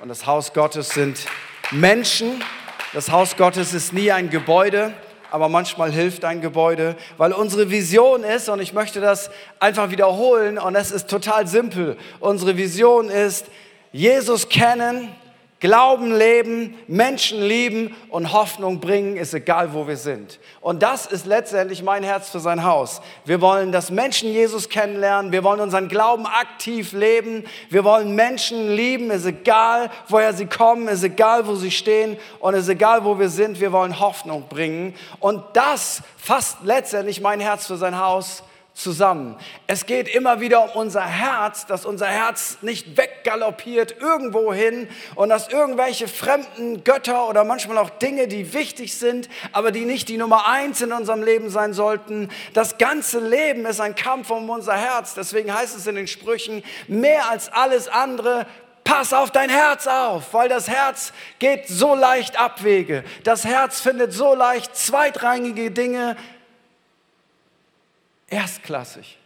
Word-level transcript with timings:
Und 0.00 0.08
das 0.08 0.24
Haus 0.24 0.54
Gottes 0.54 0.88
sind 0.88 1.26
Menschen. 1.72 2.42
Das 2.94 3.10
Haus 3.10 3.36
Gottes 3.36 3.74
ist 3.74 3.92
nie 3.92 4.10
ein 4.10 4.30
Gebäude, 4.30 4.94
aber 5.30 5.50
manchmal 5.50 5.92
hilft 5.92 6.24
ein 6.24 6.40
Gebäude, 6.40 6.96
weil 7.18 7.34
unsere 7.34 7.70
Vision 7.70 8.24
ist, 8.24 8.48
und 8.48 8.62
ich 8.62 8.72
möchte 8.72 9.02
das 9.02 9.30
einfach 9.58 9.90
wiederholen, 9.90 10.58
und 10.58 10.74
es 10.74 10.90
ist 10.90 11.10
total 11.10 11.46
simpel, 11.46 11.98
unsere 12.18 12.56
Vision 12.56 13.10
ist, 13.10 13.44
Jesus 13.92 14.48
kennen, 14.48 15.14
Glauben 15.60 16.16
leben, 16.16 16.74
Menschen 16.88 17.42
lieben 17.42 17.94
und 18.08 18.32
Hoffnung 18.32 18.80
bringen, 18.80 19.18
ist 19.18 19.34
egal, 19.34 19.74
wo 19.74 19.86
wir 19.86 19.98
sind. 19.98 20.38
Und 20.62 20.82
das 20.82 21.04
ist 21.04 21.26
letztendlich 21.26 21.82
mein 21.82 22.02
Herz 22.02 22.30
für 22.30 22.40
sein 22.40 22.64
Haus. 22.64 23.02
Wir 23.26 23.42
wollen, 23.42 23.70
dass 23.70 23.90
Menschen 23.90 24.32
Jesus 24.32 24.70
kennenlernen. 24.70 25.32
Wir 25.32 25.44
wollen 25.44 25.60
unseren 25.60 25.88
Glauben 25.88 26.24
aktiv 26.24 26.92
leben. 26.92 27.44
Wir 27.68 27.84
wollen 27.84 28.14
Menschen 28.14 28.70
lieben. 28.70 29.10
Ist 29.10 29.26
egal, 29.26 29.90
woher 30.08 30.32
sie 30.32 30.46
kommen. 30.46 30.88
Ist 30.88 31.04
egal, 31.04 31.46
wo 31.46 31.54
sie 31.54 31.70
stehen. 31.70 32.16
Und 32.38 32.54
ist 32.54 32.70
egal, 32.70 33.04
wo 33.04 33.18
wir 33.18 33.28
sind. 33.28 33.60
Wir 33.60 33.70
wollen 33.70 34.00
Hoffnung 34.00 34.48
bringen. 34.48 34.94
Und 35.18 35.44
das 35.52 36.02
fasst 36.16 36.56
letztendlich 36.62 37.20
mein 37.20 37.40
Herz 37.40 37.66
für 37.66 37.76
sein 37.76 37.98
Haus 37.98 38.42
zusammen. 38.80 39.36
Es 39.66 39.86
geht 39.86 40.08
immer 40.08 40.40
wieder 40.40 40.64
um 40.64 40.70
unser 40.80 41.04
Herz, 41.04 41.66
dass 41.66 41.84
unser 41.84 42.06
Herz 42.06 42.58
nicht 42.62 42.96
weggaloppiert 42.96 44.00
irgendwo 44.00 44.52
hin 44.52 44.88
und 45.14 45.28
dass 45.28 45.48
irgendwelche 45.48 46.08
fremden 46.08 46.82
Götter 46.84 47.28
oder 47.28 47.44
manchmal 47.44 47.78
auch 47.78 47.90
Dinge, 47.90 48.28
die 48.28 48.52
wichtig 48.52 48.96
sind, 48.96 49.28
aber 49.52 49.72
die 49.72 49.84
nicht 49.84 50.08
die 50.08 50.16
Nummer 50.16 50.48
eins 50.48 50.80
in 50.80 50.92
unserem 50.92 51.22
Leben 51.22 51.50
sein 51.50 51.74
sollten. 51.74 52.30
Das 52.54 52.78
ganze 52.78 53.20
Leben 53.20 53.66
ist 53.66 53.80
ein 53.80 53.94
Kampf 53.94 54.30
um 54.30 54.48
unser 54.48 54.76
Herz. 54.76 55.14
Deswegen 55.14 55.52
heißt 55.52 55.76
es 55.76 55.86
in 55.86 55.94
den 55.94 56.06
Sprüchen, 56.06 56.62
mehr 56.88 57.28
als 57.30 57.52
alles 57.52 57.88
andere 57.88 58.46
Pass 58.82 59.12
auf 59.12 59.30
dein 59.30 59.50
Herz 59.50 59.86
auf, 59.86 60.34
weil 60.34 60.48
das 60.48 60.66
Herz 60.66 61.12
geht 61.38 61.68
so 61.68 61.94
leicht 61.94 62.40
Abwege. 62.40 63.04
Das 63.22 63.44
Herz 63.44 63.80
findet 63.80 64.12
so 64.12 64.34
leicht 64.34 64.74
zweitrangige 64.74 65.70
Dinge 65.70 66.16
erstklassig. 68.30 69.18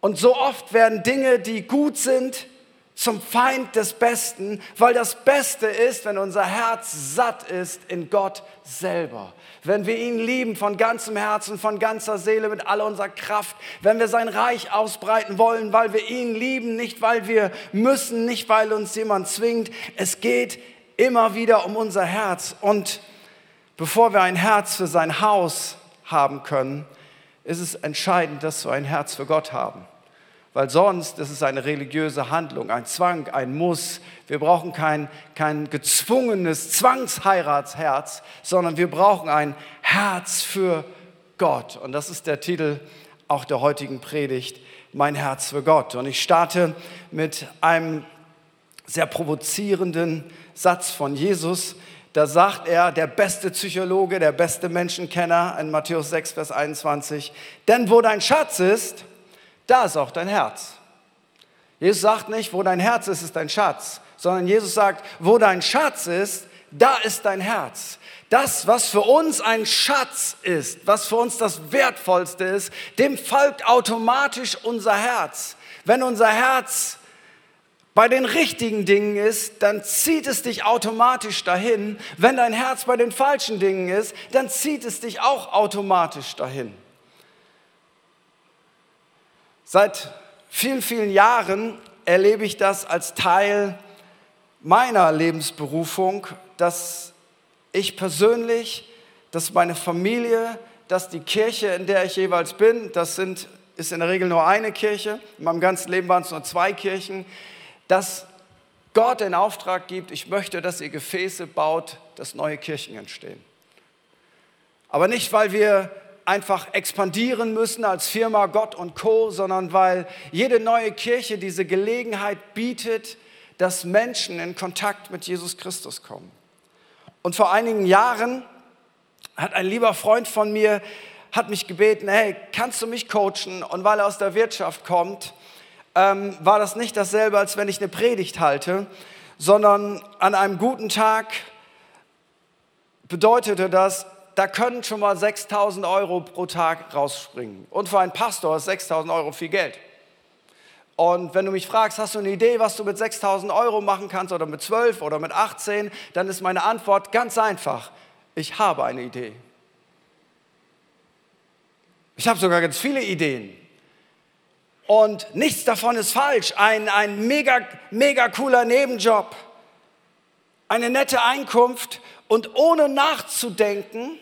Und 0.00 0.18
so 0.18 0.36
oft 0.36 0.72
werden 0.72 1.02
Dinge, 1.02 1.38
die 1.38 1.62
gut 1.62 1.96
sind, 1.96 2.46
zum 3.00 3.18
Feind 3.22 3.76
des 3.76 3.94
Besten, 3.94 4.60
weil 4.76 4.92
das 4.92 5.24
Beste 5.24 5.66
ist, 5.66 6.04
wenn 6.04 6.18
unser 6.18 6.44
Herz 6.44 7.14
satt 7.14 7.50
ist 7.50 7.80
in 7.88 8.10
Gott 8.10 8.42
selber. 8.62 9.32
Wenn 9.64 9.86
wir 9.86 9.96
ihn 9.96 10.18
lieben 10.18 10.54
von 10.54 10.76
ganzem 10.76 11.16
Herzen, 11.16 11.58
von 11.58 11.78
ganzer 11.78 12.18
Seele, 12.18 12.50
mit 12.50 12.66
all 12.66 12.82
unserer 12.82 13.08
Kraft. 13.08 13.56
Wenn 13.80 13.98
wir 13.98 14.08
sein 14.08 14.28
Reich 14.28 14.70
ausbreiten 14.72 15.38
wollen, 15.38 15.72
weil 15.72 15.94
wir 15.94 16.10
ihn 16.10 16.34
lieben, 16.34 16.76
nicht 16.76 17.00
weil 17.00 17.26
wir 17.26 17.50
müssen, 17.72 18.26
nicht 18.26 18.50
weil 18.50 18.70
uns 18.70 18.94
jemand 18.94 19.28
zwingt. 19.28 19.70
Es 19.96 20.20
geht 20.20 20.58
immer 20.98 21.34
wieder 21.34 21.64
um 21.64 21.76
unser 21.76 22.04
Herz. 22.04 22.54
Und 22.60 23.00
bevor 23.78 24.12
wir 24.12 24.20
ein 24.20 24.36
Herz 24.36 24.76
für 24.76 24.86
sein 24.86 25.22
Haus 25.22 25.76
haben 26.04 26.42
können, 26.42 26.84
ist 27.44 27.60
es 27.60 27.74
entscheidend, 27.74 28.42
dass 28.42 28.64
wir 28.64 28.72
ein 28.72 28.84
Herz 28.84 29.14
für 29.14 29.26
Gott 29.26 29.52
haben. 29.52 29.86
Weil 30.52 30.68
sonst 30.68 31.18
ist 31.20 31.30
es 31.30 31.44
eine 31.44 31.64
religiöse 31.64 32.30
Handlung, 32.30 32.70
ein 32.70 32.84
Zwang, 32.84 33.28
ein 33.28 33.56
Muss. 33.56 34.00
Wir 34.26 34.40
brauchen 34.40 34.72
kein, 34.72 35.08
kein 35.36 35.70
gezwungenes 35.70 36.72
Zwangsheiratsherz, 36.72 38.22
sondern 38.42 38.76
wir 38.76 38.90
brauchen 38.90 39.28
ein 39.28 39.54
Herz 39.80 40.42
für 40.42 40.84
Gott. 41.38 41.76
Und 41.76 41.92
das 41.92 42.10
ist 42.10 42.26
der 42.26 42.40
Titel 42.40 42.80
auch 43.28 43.44
der 43.44 43.60
heutigen 43.60 44.00
Predigt, 44.00 44.58
mein 44.92 45.14
Herz 45.14 45.50
für 45.50 45.62
Gott. 45.62 45.94
Und 45.94 46.06
ich 46.06 46.20
starte 46.20 46.74
mit 47.12 47.46
einem 47.60 48.04
sehr 48.86 49.06
provozierenden 49.06 50.24
Satz 50.54 50.90
von 50.90 51.14
Jesus, 51.14 51.76
da 52.12 52.26
sagt 52.26 52.66
er, 52.66 52.90
der 52.90 53.06
beste 53.06 53.50
Psychologe, 53.50 54.18
der 54.18 54.32
beste 54.32 54.68
Menschenkenner 54.68 55.56
in 55.60 55.70
Matthäus 55.70 56.10
6, 56.10 56.32
Vers 56.32 56.50
21, 56.50 57.32
denn 57.68 57.88
wo 57.88 58.00
dein 58.00 58.20
Schatz 58.20 58.58
ist, 58.58 59.04
da 59.66 59.84
ist 59.84 59.96
auch 59.96 60.10
dein 60.10 60.28
Herz. 60.28 60.74
Jesus 61.78 62.02
sagt 62.02 62.28
nicht, 62.28 62.52
wo 62.52 62.62
dein 62.62 62.80
Herz 62.80 63.06
ist, 63.08 63.22
ist 63.22 63.36
dein 63.36 63.48
Schatz, 63.48 64.00
sondern 64.16 64.48
Jesus 64.48 64.74
sagt, 64.74 65.04
wo 65.18 65.38
dein 65.38 65.62
Schatz 65.62 66.08
ist, 66.08 66.46
da 66.72 66.96
ist 66.96 67.24
dein 67.24 67.40
Herz. 67.40 67.98
Das, 68.28 68.66
was 68.66 68.86
für 68.86 69.00
uns 69.00 69.40
ein 69.40 69.66
Schatz 69.66 70.36
ist, 70.42 70.86
was 70.86 71.06
für 71.06 71.16
uns 71.16 71.36
das 71.36 71.72
Wertvollste 71.72 72.44
ist, 72.44 72.72
dem 72.98 73.18
folgt 73.18 73.66
automatisch 73.66 74.56
unser 74.62 74.94
Herz. 74.94 75.56
Wenn 75.84 76.02
unser 76.02 76.28
Herz 76.28 76.98
bei 77.94 78.08
den 78.08 78.24
richtigen 78.24 78.84
Dingen 78.84 79.16
ist, 79.16 79.62
dann 79.62 79.82
zieht 79.82 80.26
es 80.26 80.42
dich 80.42 80.64
automatisch 80.64 81.42
dahin. 81.42 81.98
Wenn 82.16 82.36
dein 82.36 82.52
Herz 82.52 82.84
bei 82.84 82.96
den 82.96 83.10
falschen 83.10 83.58
Dingen 83.58 83.88
ist, 83.88 84.14
dann 84.32 84.48
zieht 84.48 84.84
es 84.84 85.00
dich 85.00 85.20
auch 85.20 85.52
automatisch 85.52 86.36
dahin. 86.36 86.72
Seit 89.64 90.12
vielen, 90.48 90.82
vielen 90.82 91.10
Jahren 91.10 91.78
erlebe 92.04 92.44
ich 92.44 92.56
das 92.56 92.86
als 92.86 93.14
Teil 93.14 93.78
meiner 94.60 95.10
Lebensberufung, 95.10 96.26
dass 96.56 97.12
ich 97.72 97.96
persönlich, 97.96 98.88
dass 99.30 99.52
meine 99.52 99.74
Familie, 99.74 100.58
dass 100.88 101.08
die 101.08 101.20
Kirche, 101.20 101.68
in 101.68 101.86
der 101.86 102.04
ich 102.04 102.16
jeweils 102.16 102.54
bin, 102.54 102.90
das 102.92 103.16
sind, 103.16 103.48
ist 103.76 103.92
in 103.92 104.00
der 104.00 104.08
Regel 104.08 104.28
nur 104.28 104.46
eine 104.46 104.72
Kirche, 104.72 105.20
in 105.38 105.44
meinem 105.44 105.60
ganzen 105.60 105.90
Leben 105.90 106.08
waren 106.08 106.22
es 106.22 106.30
nur 106.30 106.42
zwei 106.42 106.72
Kirchen, 106.72 107.24
dass 107.90 108.26
Gott 108.94 109.20
den 109.20 109.34
Auftrag 109.34 109.88
gibt, 109.88 110.10
ich 110.10 110.28
möchte, 110.28 110.62
dass 110.62 110.80
ihr 110.80 110.90
Gefäße 110.90 111.46
baut, 111.46 111.98
dass 112.16 112.34
neue 112.34 112.56
Kirchen 112.56 112.96
entstehen. 112.96 113.42
Aber 114.88 115.08
nicht, 115.08 115.32
weil 115.32 115.52
wir 115.52 115.90
einfach 116.24 116.72
expandieren 116.72 117.54
müssen 117.54 117.84
als 117.84 118.08
Firma 118.08 118.46
Gott 118.46 118.74
und 118.74 118.94
Co, 118.94 119.30
sondern 119.30 119.72
weil 119.72 120.06
jede 120.30 120.60
neue 120.60 120.92
Kirche 120.92 121.38
diese 121.38 121.64
Gelegenheit 121.64 122.54
bietet, 122.54 123.16
dass 123.58 123.84
Menschen 123.84 124.38
in 124.38 124.54
Kontakt 124.54 125.10
mit 125.10 125.26
Jesus 125.26 125.56
Christus 125.56 126.02
kommen. 126.02 126.30
Und 127.22 127.36
vor 127.36 127.52
einigen 127.52 127.86
Jahren 127.86 128.44
hat 129.36 129.54
ein 129.54 129.66
lieber 129.66 129.94
Freund 129.94 130.28
von 130.28 130.52
mir 130.52 130.80
hat 131.32 131.48
mich 131.48 131.66
gebeten, 131.66 132.08
hey, 132.08 132.34
kannst 132.52 132.82
du 132.82 132.86
mich 132.86 133.08
coachen? 133.08 133.62
Und 133.62 133.84
weil 133.84 134.00
er 134.00 134.06
aus 134.06 134.18
der 134.18 134.34
Wirtschaft 134.34 134.84
kommt, 134.84 135.32
ähm, 135.94 136.36
war 136.40 136.58
das 136.58 136.76
nicht 136.76 136.96
dasselbe, 136.96 137.38
als 137.38 137.56
wenn 137.56 137.68
ich 137.68 137.78
eine 137.78 137.88
Predigt 137.88 138.40
halte, 138.40 138.86
sondern 139.38 140.02
an 140.18 140.34
einem 140.34 140.58
guten 140.58 140.88
Tag 140.88 141.26
bedeutete 143.08 143.68
das, 143.68 144.06
da 144.36 144.46
können 144.46 144.82
schon 144.84 145.00
mal 145.00 145.16
6000 145.16 145.84
Euro 145.84 146.20
pro 146.20 146.46
Tag 146.46 146.94
rausspringen. 146.94 147.66
Und 147.70 147.88
für 147.88 147.98
einen 147.98 148.12
Pastor 148.12 148.56
ist 148.56 148.66
6000 148.66 149.12
Euro 149.12 149.32
viel 149.32 149.48
Geld. 149.48 149.78
Und 150.96 151.34
wenn 151.34 151.46
du 151.46 151.50
mich 151.50 151.66
fragst, 151.66 151.98
hast 151.98 152.14
du 152.14 152.18
eine 152.18 152.30
Idee, 152.30 152.58
was 152.58 152.76
du 152.76 152.84
mit 152.84 152.98
6000 152.98 153.50
Euro 153.50 153.80
machen 153.80 154.08
kannst 154.08 154.32
oder 154.32 154.46
mit 154.46 154.60
12 154.60 155.02
oder 155.02 155.18
mit 155.18 155.32
18, 155.32 155.90
dann 156.12 156.28
ist 156.28 156.42
meine 156.42 156.62
Antwort 156.62 157.10
ganz 157.10 157.38
einfach. 157.38 157.90
Ich 158.34 158.58
habe 158.58 158.84
eine 158.84 159.02
Idee. 159.02 159.32
Ich 162.16 162.28
habe 162.28 162.38
sogar 162.38 162.60
ganz 162.60 162.78
viele 162.78 163.02
Ideen. 163.02 163.59
Und 164.90 165.36
nichts 165.36 165.62
davon 165.62 165.94
ist 165.94 166.10
falsch. 166.10 166.52
Ein, 166.56 166.88
ein 166.88 167.28
mega, 167.28 167.60
mega 167.92 168.28
cooler 168.28 168.64
Nebenjob, 168.64 169.36
eine 170.66 170.90
nette 170.90 171.22
Einkunft 171.22 172.00
und 172.26 172.56
ohne 172.56 172.88
nachzudenken, 172.88 174.18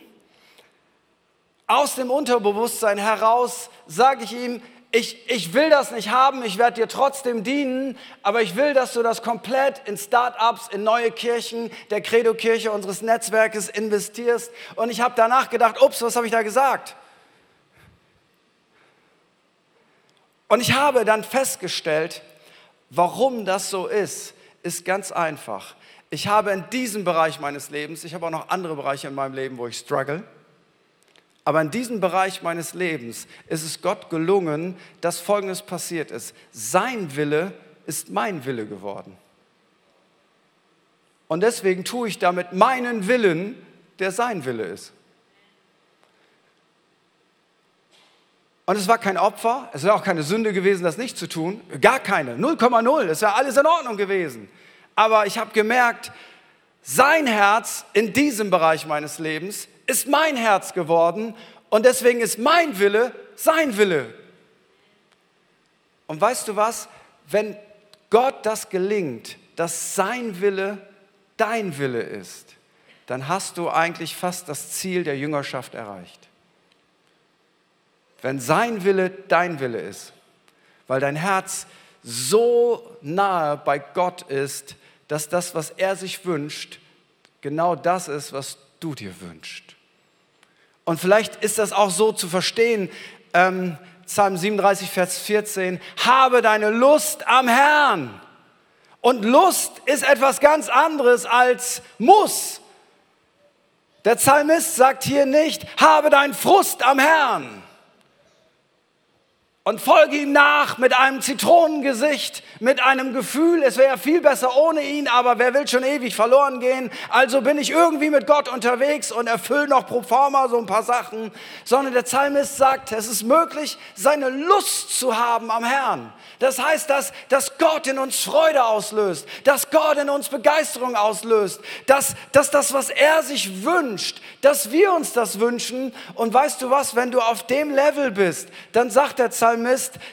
aus 1.67 1.95
dem 1.95 2.11
Unterbewusstsein 2.11 2.99
heraus, 2.99 3.71
sage 3.87 4.25
ich 4.25 4.33
ihm, 4.35 4.61
ich, 4.91 5.31
ich 5.31 5.55
will 5.55 5.71
das 5.71 5.91
nicht 5.91 6.11
haben, 6.11 6.45
ich 6.45 6.59
werde 6.59 6.83
dir 6.83 6.89
trotzdem 6.89 7.45
dienen, 7.45 7.97
aber 8.23 8.43
ich 8.43 8.55
will, 8.55 8.75
dass 8.75 8.93
du 8.93 9.03
das 9.03 9.23
komplett 9.23 9.81
in 9.89 9.97
Start-ups, 9.97 10.69
in 10.69 10.83
neue 10.83 11.11
Kirchen, 11.11 11.71
der 11.89 12.03
Credo-Kirche 12.03 12.73
unseres 12.73 13.01
Netzwerkes 13.01 13.71
investierst. 13.71 14.53
Und 14.77 14.91
ich 14.91 15.01
habe 15.01 15.15
danach 15.17 15.49
gedacht, 15.49 15.81
ups, 15.81 16.03
was 16.03 16.15
habe 16.15 16.27
ich 16.27 16.33
da 16.33 16.43
gesagt? 16.43 16.95
Und 20.49 20.61
ich 20.61 20.73
habe 20.73 21.05
dann 21.05 21.23
festgestellt, 21.25 22.23
warum 22.91 23.45
das 23.45 23.71
so 23.71 23.87
ist, 23.87 24.35
ist 24.63 24.85
ganz 24.85 25.13
einfach. 25.13 25.75
Ich 26.11 26.27
habe 26.27 26.53
in 26.53 26.65
diesem 26.71 27.05
Bereich 27.05 27.39
meines 27.39 27.71
Lebens, 27.71 28.05
ich 28.05 28.15
habe 28.15 28.27
auch 28.27 28.31
noch 28.31 28.49
andere 28.49 28.75
Bereiche 28.75 29.09
in 29.09 29.15
meinem 29.15 29.35
Leben, 29.35 29.59
wo 29.59 29.67
ich 29.67 29.77
struggle, 29.77 30.25
aber 31.45 31.61
in 31.63 31.71
diesem 31.71 32.01
Bereich 32.01 32.43
meines 32.43 32.75
Lebens 32.75 33.27
ist 33.47 33.65
es 33.65 33.81
Gott 33.81 34.11
gelungen, 34.11 34.77
dass 35.01 35.19
Folgendes 35.19 35.63
passiert 35.63 36.11
ist. 36.11 36.35
Sein 36.53 37.17
Wille 37.17 37.53
ist 37.87 38.11
mein 38.11 38.45
Wille 38.45 38.67
geworden. 38.67 39.17
Und 41.27 41.43
deswegen 41.43 41.85
tue 41.85 42.09
ich 42.09 42.19
damit 42.19 42.53
meinen 42.53 43.07
Willen, 43.07 43.55
der 43.99 44.13
sein 44.13 44.45
Wille 44.45 44.65
ist. 44.65 44.93
Und 48.69 48.77
es 48.77 48.87
war 48.87 48.99
kein 48.99 49.17
Opfer, 49.17 49.71
es 49.73 49.83
wäre 49.83 49.95
auch 49.95 50.05
keine 50.05 50.23
Sünde 50.23 50.53
gewesen, 50.53 50.85
das 50.85 50.99
nicht 50.99 51.17
zu 51.17 51.27
tun. 51.27 51.63
Gar 51.81 52.01
keine, 52.01 52.35
0,0, 52.35 53.05
es 53.09 53.23
wäre 53.23 53.33
alles 53.33 53.57
in 53.57 53.65
Ordnung 53.65 53.97
gewesen. 53.97 54.47
aber 54.95 55.25
ich 55.25 55.39
habe 55.39 55.53
gemerkt, 55.55 56.13
sein 56.83 57.27
Herz 57.27 57.87
in 57.95 58.13
diesem 58.13 58.51
Bereich 58.51 58.85
meines 58.85 59.19
Lebens 59.19 59.69
ist 59.87 60.07
mein 60.07 60.37
Herz 60.37 60.75
geworden 60.75 61.35
und 61.71 61.87
deswegen 61.87 62.21
ist 62.21 62.39
mein 62.39 62.79
Wille 62.79 63.13
sein 63.37 63.79
Wille. 63.79 64.13
Und 66.07 66.21
weißt 66.21 66.47
du 66.49 66.55
was? 66.55 66.91
Wenn 67.27 67.57
Gott 68.11 68.45
das 68.45 68.69
gelingt, 68.69 69.39
dass 69.57 69.95
sein 69.95 70.43
Wille 70.43 70.77
dein 71.39 71.79
Wille 71.79 72.03
ist, 72.03 72.55
dann 73.07 73.29
hast 73.29 73.57
du 73.57 73.71
eigentlich 73.71 74.15
fast 74.15 74.47
das 74.51 74.73
Ziel 74.73 75.05
der 75.05 75.17
Jüngerschaft 75.17 75.75
erreicht. 75.75 76.28
Wenn 78.23 78.41
sein 78.41 78.85
Wille 78.85 79.11
dein 79.11 79.61
Wille 79.61 79.81
ist, 79.81 80.13
weil 80.87 81.01
dein 81.01 81.17
Herz 81.17 81.67
so 82.03 82.97
nahe 83.01 83.57
bei 83.59 83.79
Gott 83.79 84.23
ist, 84.23 84.77
dass 85.07 85.29
das, 85.29 85.55
was 85.55 85.71
er 85.71 85.97
sich 85.97 86.25
wünscht, 86.25 86.79
genau 87.41 87.75
das 87.77 88.09
ist, 88.09 88.33
was 88.33 88.59
du 88.81 88.95
dir 88.95 89.21
wünschst. 89.21 89.65
Und 90.85 90.99
vielleicht 91.01 91.37
ist 91.37 91.59
das 91.59 91.73
auch 91.73 91.91
so 91.91 92.13
zu 92.13 92.29
verstehen, 92.29 92.91
ähm, 93.35 93.77
Psalm 94.07 94.37
37, 94.37 94.91
Vers 94.91 95.19
14, 95.19 95.81
habe 96.05 96.41
deine 96.41 96.71
Lust 96.71 97.27
am 97.29 97.47
Herrn. 97.47 98.21
Und 99.01 99.25
Lust 99.25 99.73
ist 99.85 100.03
etwas 100.03 100.41
ganz 100.41 100.69
anderes 100.69 101.27
als 101.27 101.83
muss. 101.99 102.63
Der 104.05 104.15
Psalmist 104.17 104.77
sagt 104.77 105.05
hier 105.05 105.27
nicht, 105.27 105.67
habe 105.79 106.09
deinen 106.09 106.33
Frust 106.33 106.83
am 106.83 106.99
Herrn 106.99 107.63
und 109.69 109.83
folge 109.83 110.17
ihm 110.17 110.33
nach 110.33 110.79
mit 110.79 110.99
einem 110.99 111.21
Zitronengesicht, 111.21 112.43
mit 112.59 112.83
einem 112.83 113.13
Gefühl, 113.13 113.63
es 113.63 113.77
wäre 113.77 113.99
viel 113.99 114.23
besser 114.23 114.57
ohne 114.57 114.81
ihn, 114.81 115.09
aber 115.09 115.39
wer 115.39 115.53
will 115.53 115.69
schon 115.69 115.85
ewig 115.85 116.17
verloren 116.17 116.59
gehen? 116.59 116.91
Also 117.11 117.43
bin 117.43 117.59
ich 117.59 117.69
irgendwie 117.69 118.09
mit 118.09 118.27
Gott 118.27 118.49
unterwegs 118.49 119.13
und 119.13 119.27
erfülle 119.27 119.69
noch 119.69 119.87
pro 119.87 120.01
forma 120.01 120.49
so 120.49 120.57
ein 120.57 120.65
paar 120.65 120.85
Sachen, 120.85 121.31
sondern 121.65 121.93
der 121.93 122.05
Psalmist 122.05 122.57
sagt, 122.57 122.93
es 122.93 123.09
ist 123.09 123.25
möglich, 123.25 123.77
seine 123.95 124.31
Lust 124.31 124.99
zu 124.99 125.15
haben 125.19 125.51
am 125.51 125.65
Herrn. 125.65 126.15
Das 126.39 126.59
heißt, 126.59 126.89
dass, 126.89 127.13
dass 127.29 127.59
Gott 127.59 127.87
in 127.89 127.99
uns 127.99 128.21
Freude 128.21 128.65
auslöst, 128.65 129.27
dass 129.45 129.71
Gott 129.71 129.99
in 129.99 130.09
uns 130.09 130.31
Begeisterung 130.31 130.97
auslöst, 130.97 131.61
dass, 131.85 132.15
dass 132.33 132.51
das, 132.51 132.73
was 132.73 132.89
er 132.89 133.23
sich 133.23 133.65
wünscht, 133.65 134.23
dass 134.41 134.71
wir 134.71 134.95
uns 134.95 135.13
das 135.13 135.41
wünschen. 135.41 135.93
Und 136.15 136.33
weißt 136.33 136.63
du 136.63 136.71
was, 136.71 136.97
wenn 136.97 137.11
du 137.11 137.21
auf 137.21 137.43
dem 137.47 137.75
Level 137.75 138.13
bist, 138.13 138.49
dann 138.73 138.91
sagt 138.91 139.19
der 139.19 139.29
Psalmist, 139.29 139.58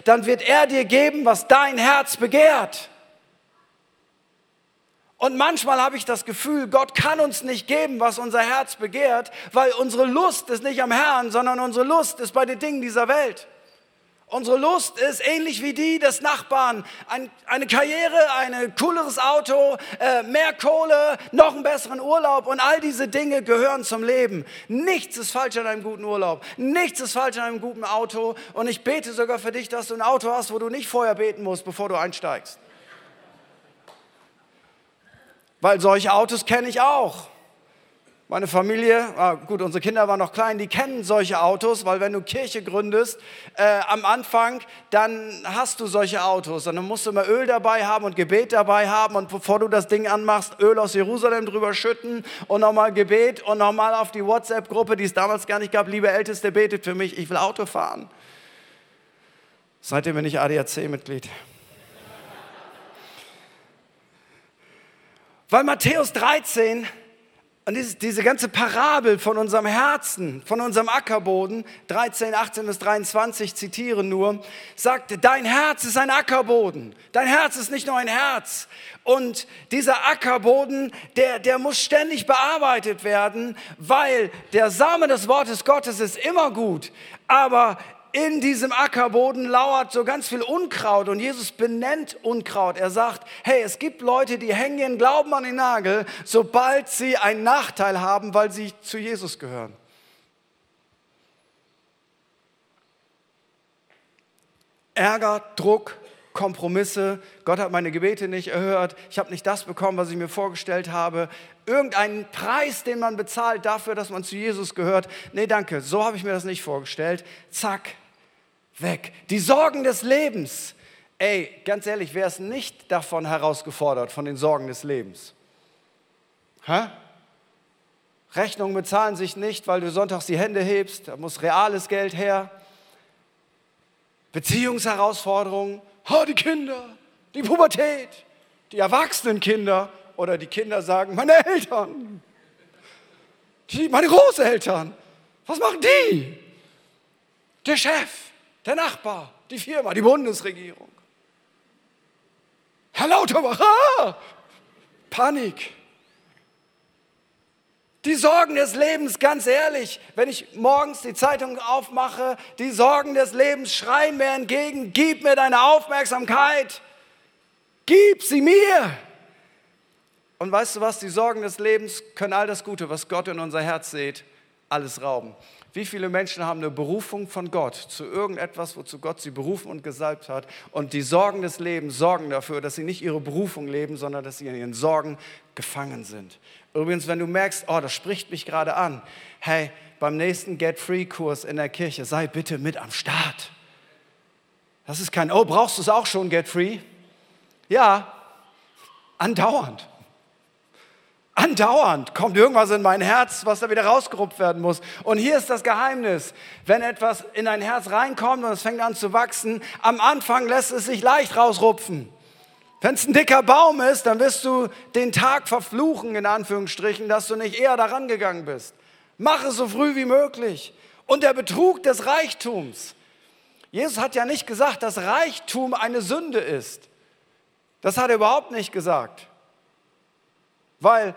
dann 0.03 0.25
wird 0.25 0.42
er 0.42 0.68
dir 0.68 0.86
geben, 0.86 1.25
was 1.25 1.47
dein 1.47 1.77
Herz 1.77 2.18
begehrt. 2.18 2.89
Und 5.18 5.38
manchmal 5.38 5.81
habe 5.81 5.97
ich 5.97 6.06
das 6.06 6.25
Gefühl, 6.25 6.68
Gott 6.68 6.94
kann 6.94 7.19
uns 7.19 7.42
nicht 7.42 7.68
geben, 7.68 8.00
was 8.00 8.19
unser 8.19 8.42
Herz 8.42 8.75
begehrt, 8.75 9.31
weil 9.53 9.71
unsere 9.71 10.06
Lust 10.06 10.50
ist 10.50 10.63
nicht 10.63 10.81
am 10.83 10.92
Herrn, 10.92 11.31
sondern 11.31 11.59
unsere 11.59 11.86
Lust 11.86 12.19
ist 12.19 12.33
bei 12.33 12.45
den 12.45 12.59
Dingen 12.59 12.81
dieser 12.81 13.07
Welt. 13.07 13.47
Unsere 14.27 14.57
Lust 14.57 14.98
ist 14.98 15.25
ähnlich 15.25 15.62
wie 15.62 15.74
die 15.74 16.00
des 16.00 16.22
Nachbarn. 16.22 16.83
Ein, 17.07 17.30
eine 17.45 17.68
Karriere, 17.68 18.18
ein 18.38 18.75
cooleres 18.75 19.19
Auto, 19.19 19.77
äh, 20.00 20.24
mehr 20.24 20.51
Kohle, 20.54 21.18
noch 21.31 21.54
einen 21.54 21.62
besseren 21.62 22.00
Urlaub 22.00 22.48
und 22.48 22.60
all 22.60 22.81
diese 22.81 23.07
Dinge 23.07 23.44
gehören 23.44 23.83
zum 23.83 24.04
Leben. 24.04 24.44
Nichts 24.68 25.18
ist 25.18 25.30
falsch 25.30 25.57
an 25.57 25.68
einem 25.68 25.83
guten 25.83 26.04
Urlaub. 26.04 26.44
Nichts 26.57 27.01
ist 27.01 27.13
falsch 27.13 27.38
an 27.38 27.44
einem 27.44 27.62
guten 27.62 27.83
Auto. 27.83 28.33
Und 28.54 28.68
ich 28.68 28.83
bete 28.83 29.13
sogar 29.13 29.38
für 29.38 29.51
dich, 29.51 29.69
dass 29.69 29.89
du 29.89 29.94
ein 29.94 30.01
Auto 30.01 30.31
hast, 30.31 30.51
wo 30.51 30.57
du 30.57 30.69
nicht 30.69 30.88
vorher 30.88 31.13
beten 31.13 31.44
musst, 31.44 31.63
bevor 31.63 31.88
du 31.89 31.95
einsteigst. 31.95 32.57
Weil 35.62 35.80
solche 35.80 36.12
Autos 36.12 36.48
kenne 36.48 36.68
ich 36.68 36.81
auch. 36.81 37.28
Meine 38.27 38.48
Familie, 38.48 39.06
ah, 39.18 39.36
gut, 39.36 39.62
unsere 39.62 39.81
Kinder 39.81 40.07
waren 40.07 40.18
noch 40.18 40.33
klein, 40.33 40.57
die 40.57 40.66
kennen 40.66 41.04
solche 41.04 41.44
Autos, 41.44 41.86
weil 41.86 42.00
wenn 42.00 42.12
du 42.12 42.22
Kirche 42.22 42.63
gründest, 42.63 43.19
äh, 43.56 43.81
am 43.88 44.04
Anfang, 44.04 44.62
dann 44.89 45.31
hast 45.44 45.80
du 45.80 45.86
solche 45.86 46.24
Autos. 46.24 46.66
Und 46.66 46.75
dann 46.75 46.86
musst 46.86 47.06
du 47.06 47.12
immer 47.12 47.27
Öl 47.27 47.45
dabei 47.45 47.86
haben 47.86 48.04
und 48.04 48.16
Gebet 48.16 48.51
dabei 48.51 48.89
haben. 48.89 49.16
Und 49.16 49.30
bevor 49.30 49.60
du 49.60 49.68
das 49.68 49.88
Ding 49.88 50.07
anmachst, 50.07 50.60
Öl 50.60 50.80
aus 50.80 50.95
Jerusalem 50.95 51.45
drüber 51.45 51.75
schütten 51.75 52.25
und 52.48 52.62
nochmal 52.62 52.92
Gebet 52.92 53.44
und 53.44 53.60
nochmal 53.60 53.94
auf 53.94 54.12
die 54.12 54.25
WhatsApp-Gruppe, 54.25 54.95
die 54.95 55.04
es 55.04 55.13
damals 55.13 55.45
gar 55.45 55.60
nicht 55.60 55.71
gab. 55.71 55.88
Liebe 55.88 56.10
Älteste, 56.10 56.51
betet 56.51 56.83
für 56.83 56.95
mich, 56.95 57.19
ich 57.19 57.30
will 57.30 57.38
Auto 57.38 57.68
fahren. 57.68 58.10
Seitdem 59.81 60.16
bin 60.16 60.25
ich 60.25 60.39
ADAC-Mitglied. 60.39 61.30
Weil 65.48 65.63
Matthäus 65.63 66.12
13 66.12 66.88
und 67.68 68.04
diese, 68.04 68.22
ganze 68.22 68.48
Parabel 68.48 69.18
von 69.18 69.40
unserem 69.40 69.66
Herzen, 69.66 70.44
von 70.46 70.62
unserem 70.62 70.88
Ackerboden, 70.88 71.66
13, 71.88 72.36
18 72.36 72.64
bis 72.68 72.78
23 72.78 73.56
zitiere 73.56 74.04
nur, 74.04 74.44
sagt, 74.76 75.18
dein 75.24 75.46
Herz 75.46 75.84
ist 75.84 75.98
ein 75.98 76.12
Ackerboden. 76.12 76.94
Dein 77.12 77.26
Herz 77.26 77.56
ist 77.56 77.72
nicht 77.72 77.88
nur 77.88 77.98
ein 77.98 78.08
Herz. 78.08 78.68
Und 79.04 79.48
dieser 79.72 80.06
Ackerboden, 80.06 80.92
der, 81.16 81.40
der 81.40 81.58
muss 81.58 81.82
ständig 81.82 82.28
bearbeitet 82.28 83.04
werden, 83.04 83.58
weil 83.80 84.30
der 84.54 84.70
Same 84.70 85.08
des 85.08 85.28
Wortes 85.28 85.66
Gottes 85.66 86.00
ist 86.00 86.18
immer 86.18 86.52
gut. 86.52 86.92
Aber 87.28 87.80
in 88.16 88.40
diesem 88.40 88.72
Ackerboden 88.72 89.44
lauert 89.44 89.92
so 89.92 90.06
ganz 90.06 90.30
viel 90.30 90.42
Unkraut 90.42 91.10
und 91.10 91.20
Jesus 91.20 91.52
benennt 91.52 92.18
Unkraut. 92.24 92.78
Er 92.78 92.90
sagt, 92.90 93.28
hey, 93.44 93.62
es 93.62 93.78
gibt 93.78 94.02
Leute, 94.02 94.38
die 94.38 94.54
hängen 94.54 94.80
ihren 94.80 94.98
Glauben 94.98 95.34
an 95.34 95.44
den 95.44 95.56
Nagel, 95.56 96.06
sobald 96.24 96.88
sie 96.88 97.18
einen 97.18 97.44
Nachteil 97.44 98.00
haben, 98.00 98.34
weil 98.34 98.52
sie 98.52 98.72
zu 98.82 98.98
Jesus 98.98 99.38
gehören. 99.38 99.74
Ärger, 104.94 105.44
Druck, 105.58 105.98
Kompromisse. 106.32 107.22
Gott 107.44 107.60
hat 107.60 107.72
meine 107.74 107.92
Gebete 107.92 108.30
nicht 108.30 108.48
erhört. 108.48 108.96
Ich 109.10 109.20
habe 109.20 109.30
nicht 109.30 109.46
das 109.46 109.66
bekommen, 109.66 109.98
was 109.98 110.10
ich 110.10 110.16
mir 110.16 110.30
vorgestellt 110.30 110.90
habe. 110.90 111.28
Irgendeinen 111.66 112.26
Preis, 112.32 112.86
den 112.86 113.00
man 113.00 113.18
bezahlt 113.18 113.66
dafür, 113.66 113.94
dass 113.94 114.10
man 114.10 114.24
zu 114.24 114.38
Jesus 114.38 114.74
gehört. 114.74 115.10
Nee, 115.34 115.48
danke, 115.48 115.82
so 115.82 116.06
habe 116.06 116.16
ich 116.16 116.24
mir 116.24 116.32
das 116.32 116.46
nicht 116.46 116.62
vorgestellt. 116.62 117.26
Zack, 117.52 117.90
weg. 118.77 119.13
Die 119.30 119.39
Sorgen 119.39 119.83
des 119.83 120.01
Lebens. 120.01 120.75
Ey, 121.18 121.62
ganz 121.63 121.88
ehrlich, 121.88 122.13
wer 122.13 122.27
ist 122.27 122.39
nicht 122.39 122.92
davon 122.92 123.25
herausgefordert, 123.25 124.12
von 124.12 124.25
den 124.25 124.36
Sorgen 124.36 124.68
des 124.68 124.83
Lebens? 124.83 125.33
Hä? 126.66 126.88
Rechnungen 128.33 128.73
bezahlen 128.73 129.16
sich 129.16 129.38
nicht, 129.38 129.66
weil 129.68 129.80
du 129.80 129.90
sonntags 129.90 130.26
die 130.26 130.38
Hände 130.38 130.61
hebst, 130.61 131.07
da 131.07 131.16
muss 131.16 131.42
reales 131.42 131.88
Geld 131.88 132.16
her. 132.16 132.52
Beziehungsherausforderungen, 134.33 135.81
oh, 136.09 136.26
die 136.28 136.33
Kinder, 136.33 136.90
die 137.33 137.44
Pubertät, 137.44 138.09
die 138.73 138.80
erwachsenen 138.80 139.40
Kinder 139.40 139.90
oder 140.18 140.38
die 140.38 140.47
Kinder 140.47 140.81
sagen, 140.81 141.16
meine 141.16 141.45
Eltern, 141.45 142.21
die, 143.69 143.88
meine 143.88 144.07
Großeltern, 144.07 144.94
was 145.45 145.59
machen 145.59 145.80
die? 145.80 146.38
Der 147.66 147.78
Chef, 147.78 148.09
der 148.66 148.76
Nachbar, 148.76 149.31
die 149.50 149.60
Firma, 149.60 149.94
die 149.94 150.02
Bundesregierung. 150.02 150.90
Herr 152.92 153.07
Lauterbach, 153.07 153.60
ah, 154.00 154.18
Panik. 155.10 155.74
Die 158.06 158.16
Sorgen 158.16 158.56
des 158.56 158.76
Lebens, 158.76 159.18
ganz 159.18 159.48
ehrlich, 159.48 160.00
wenn 160.16 160.30
ich 160.30 160.56
morgens 160.56 161.02
die 161.02 161.14
Zeitung 161.14 161.57
aufmache, 161.60 162.38
die 162.60 162.69
Sorgen 162.69 163.16
des 163.16 163.34
Lebens 163.34 163.74
schreien 163.74 164.18
mir 164.18 164.31
entgegen, 164.36 164.94
gib 164.94 165.24
mir 165.24 165.36
deine 165.36 165.64
Aufmerksamkeit, 165.64 166.81
gib 167.86 168.22
sie 168.22 168.42
mir. 168.42 168.95
Und 170.38 170.52
weißt 170.52 170.76
du 170.76 170.81
was, 170.81 171.00
die 171.00 171.10
Sorgen 171.10 171.42
des 171.42 171.57
Lebens 171.57 172.04
können 172.14 172.34
all 172.34 172.45
das 172.45 172.64
Gute, 172.64 172.90
was 172.90 173.07
Gott 173.07 173.28
in 173.28 173.40
unser 173.40 173.62
Herz 173.62 173.92
sieht, 173.92 174.24
alles 174.69 175.02
rauben. 175.02 175.36
Wie 175.76 175.86
viele 175.86 176.08
Menschen 176.08 176.46
haben 176.46 176.62
eine 176.62 176.72
Berufung 176.72 177.28
von 177.28 177.52
Gott 177.52 177.76
zu 177.76 178.06
irgendetwas, 178.06 178.78
wozu 178.78 178.98
Gott 178.98 179.20
sie 179.20 179.30
berufen 179.30 179.70
und 179.70 179.84
gesalbt 179.84 180.30
hat? 180.30 180.48
Und 180.72 180.94
die 180.94 181.02
Sorgen 181.02 181.42
des 181.42 181.60
Lebens 181.60 181.98
sorgen 181.98 182.30
dafür, 182.30 182.62
dass 182.62 182.76
sie 182.76 182.86
nicht 182.86 183.02
ihre 183.02 183.20
Berufung 183.20 183.68
leben, 183.68 183.98
sondern 183.98 184.24
dass 184.24 184.38
sie 184.38 184.48
in 184.48 184.56
ihren 184.56 184.74
Sorgen 184.74 185.18
gefangen 185.54 186.06
sind. 186.06 186.40
Übrigens, 186.74 187.08
wenn 187.08 187.20
du 187.20 187.28
merkst, 187.28 187.66
oh, 187.68 187.82
das 187.82 187.92
spricht 187.92 188.32
mich 188.32 188.46
gerade 188.46 188.78
an, 188.78 189.02
hey, 189.42 189.70
beim 190.00 190.16
nächsten 190.16 190.58
Get-Free-Kurs 190.58 191.44
in 191.44 191.58
der 191.58 191.68
Kirche, 191.68 192.06
sei 192.06 192.28
bitte 192.28 192.58
mit 192.58 192.78
am 192.78 192.92
Start. 192.92 193.52
Das 194.88 195.02
ist 195.02 195.12
kein, 195.12 195.30
oh, 195.30 195.44
brauchst 195.44 195.78
du 195.78 195.82
es 195.82 195.90
auch 195.90 196.06
schon, 196.06 196.30
Get-Free? 196.30 196.80
Ja, 197.68 198.14
andauernd. 199.18 199.90
Andauernd 201.35 202.15
kommt 202.15 202.37
irgendwas 202.37 202.71
in 202.71 202.81
mein 202.81 203.01
Herz, 203.01 203.45
was 203.45 203.59
da 203.59 203.69
wieder 203.69 203.85
rausgerupft 203.85 204.39
werden 204.39 204.61
muss. 204.61 204.80
Und 205.04 205.18
hier 205.18 205.37
ist 205.37 205.49
das 205.49 205.63
Geheimnis. 205.63 206.33
Wenn 206.65 206.81
etwas 206.81 207.25
in 207.33 207.45
dein 207.45 207.61
Herz 207.61 207.92
reinkommt 207.92 208.45
und 208.45 208.51
es 208.51 208.61
fängt 208.61 208.80
an 208.80 208.95
zu 208.95 209.11
wachsen, 209.11 209.61
am 209.81 209.99
Anfang 209.99 210.47
lässt 210.47 210.71
es 210.71 210.85
sich 210.85 211.01
leicht 211.01 211.35
rausrupfen. 211.35 212.09
Wenn 212.80 212.95
es 212.95 213.06
ein 213.06 213.13
dicker 213.13 213.44
Baum 213.44 213.81
ist, 213.81 214.04
dann 214.04 214.19
wirst 214.19 214.45
du 214.45 214.69
den 214.95 215.11
Tag 215.11 215.49
verfluchen, 215.49 216.15
in 216.15 216.25
Anführungsstrichen, 216.25 217.09
dass 217.09 217.27
du 217.27 217.35
nicht 217.35 217.59
eher 217.59 217.75
daran 217.75 218.07
gegangen 218.07 218.45
bist. 218.45 218.73
Mach 219.18 219.44
es 219.44 219.56
so 219.56 219.68
früh 219.68 219.95
wie 219.95 220.06
möglich. 220.06 220.73
Und 221.06 221.23
der 221.23 221.33
Betrug 221.33 221.83
des 221.83 222.06
Reichtums. 222.06 222.95
Jesus 223.71 223.97
hat 223.97 224.15
ja 224.15 224.23
nicht 224.23 224.47
gesagt, 224.47 224.83
dass 224.83 224.99
Reichtum 224.99 225.73
eine 225.73 226.01
Sünde 226.01 226.39
ist. 226.39 226.87
Das 227.81 227.97
hat 227.97 228.09
er 228.09 228.15
überhaupt 228.15 228.51
nicht 228.51 228.71
gesagt. 228.71 229.27
Weil, 230.80 231.16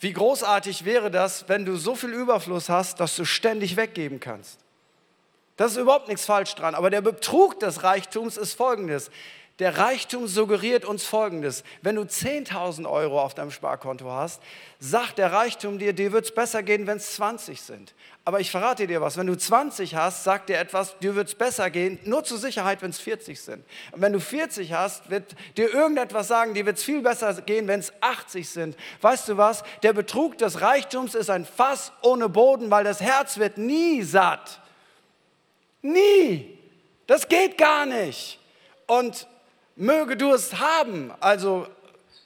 wie 0.00 0.12
großartig 0.12 0.84
wäre 0.84 1.10
das, 1.10 1.48
wenn 1.48 1.64
du 1.64 1.76
so 1.76 1.94
viel 1.94 2.12
Überfluss 2.12 2.68
hast, 2.68 3.00
dass 3.00 3.16
du 3.16 3.24
ständig 3.24 3.76
weggeben 3.76 4.20
kannst. 4.20 4.60
Das 5.56 5.72
ist 5.72 5.78
überhaupt 5.78 6.08
nichts 6.08 6.26
falsch 6.26 6.54
dran. 6.54 6.74
Aber 6.74 6.90
der 6.90 7.00
Betrug 7.00 7.58
des 7.60 7.82
Reichtums 7.82 8.36
ist 8.36 8.54
folgendes. 8.54 9.10
Der 9.58 9.78
Reichtum 9.78 10.26
suggeriert 10.26 10.84
uns 10.84 11.04
Folgendes. 11.04 11.64
Wenn 11.80 11.96
du 11.96 12.02
10.000 12.02 12.88
Euro 12.90 13.22
auf 13.22 13.32
deinem 13.32 13.50
Sparkonto 13.50 14.10
hast, 14.10 14.42
sagt 14.80 15.16
der 15.16 15.32
Reichtum 15.32 15.78
dir, 15.78 15.94
dir 15.94 16.12
wird 16.12 16.26
es 16.26 16.34
besser 16.34 16.62
gehen, 16.62 16.86
wenn 16.86 16.98
es 16.98 17.14
20 17.14 17.62
sind. 17.62 17.94
Aber 18.26 18.38
ich 18.38 18.50
verrate 18.50 18.86
dir 18.86 19.00
was, 19.00 19.16
wenn 19.16 19.26
du 19.26 19.34
20 19.34 19.94
hast, 19.94 20.24
sagt 20.24 20.50
dir 20.50 20.58
etwas, 20.58 20.98
dir 20.98 21.14
wird 21.14 21.28
es 21.28 21.34
besser 21.34 21.70
gehen, 21.70 21.98
nur 22.04 22.22
zur 22.22 22.36
Sicherheit, 22.36 22.82
wenn 22.82 22.90
es 22.90 22.98
40 22.98 23.40
sind. 23.40 23.64
Und 23.92 24.02
wenn 24.02 24.12
du 24.12 24.20
40 24.20 24.74
hast, 24.74 25.08
wird 25.08 25.34
dir 25.56 25.72
irgendetwas 25.72 26.28
sagen, 26.28 26.52
dir 26.52 26.66
wird 26.66 26.76
es 26.76 26.84
viel 26.84 27.00
besser 27.00 27.32
gehen, 27.40 27.66
wenn 27.66 27.80
es 27.80 27.94
80 28.02 28.50
sind. 28.50 28.76
Weißt 29.00 29.26
du 29.26 29.38
was? 29.38 29.64
Der 29.82 29.94
Betrug 29.94 30.36
des 30.36 30.60
Reichtums 30.60 31.14
ist 31.14 31.30
ein 31.30 31.46
Fass 31.46 31.92
ohne 32.02 32.28
Boden, 32.28 32.70
weil 32.70 32.84
das 32.84 33.00
Herz 33.00 33.38
wird 33.38 33.56
nie 33.56 34.02
satt. 34.02 34.60
Nie. 35.80 36.58
Das 37.06 37.28
geht 37.28 37.56
gar 37.56 37.86
nicht. 37.86 38.38
Und 38.86 39.26
möge 39.76 40.16
du 40.16 40.32
es 40.32 40.58
haben. 40.58 41.12
Also 41.20 41.68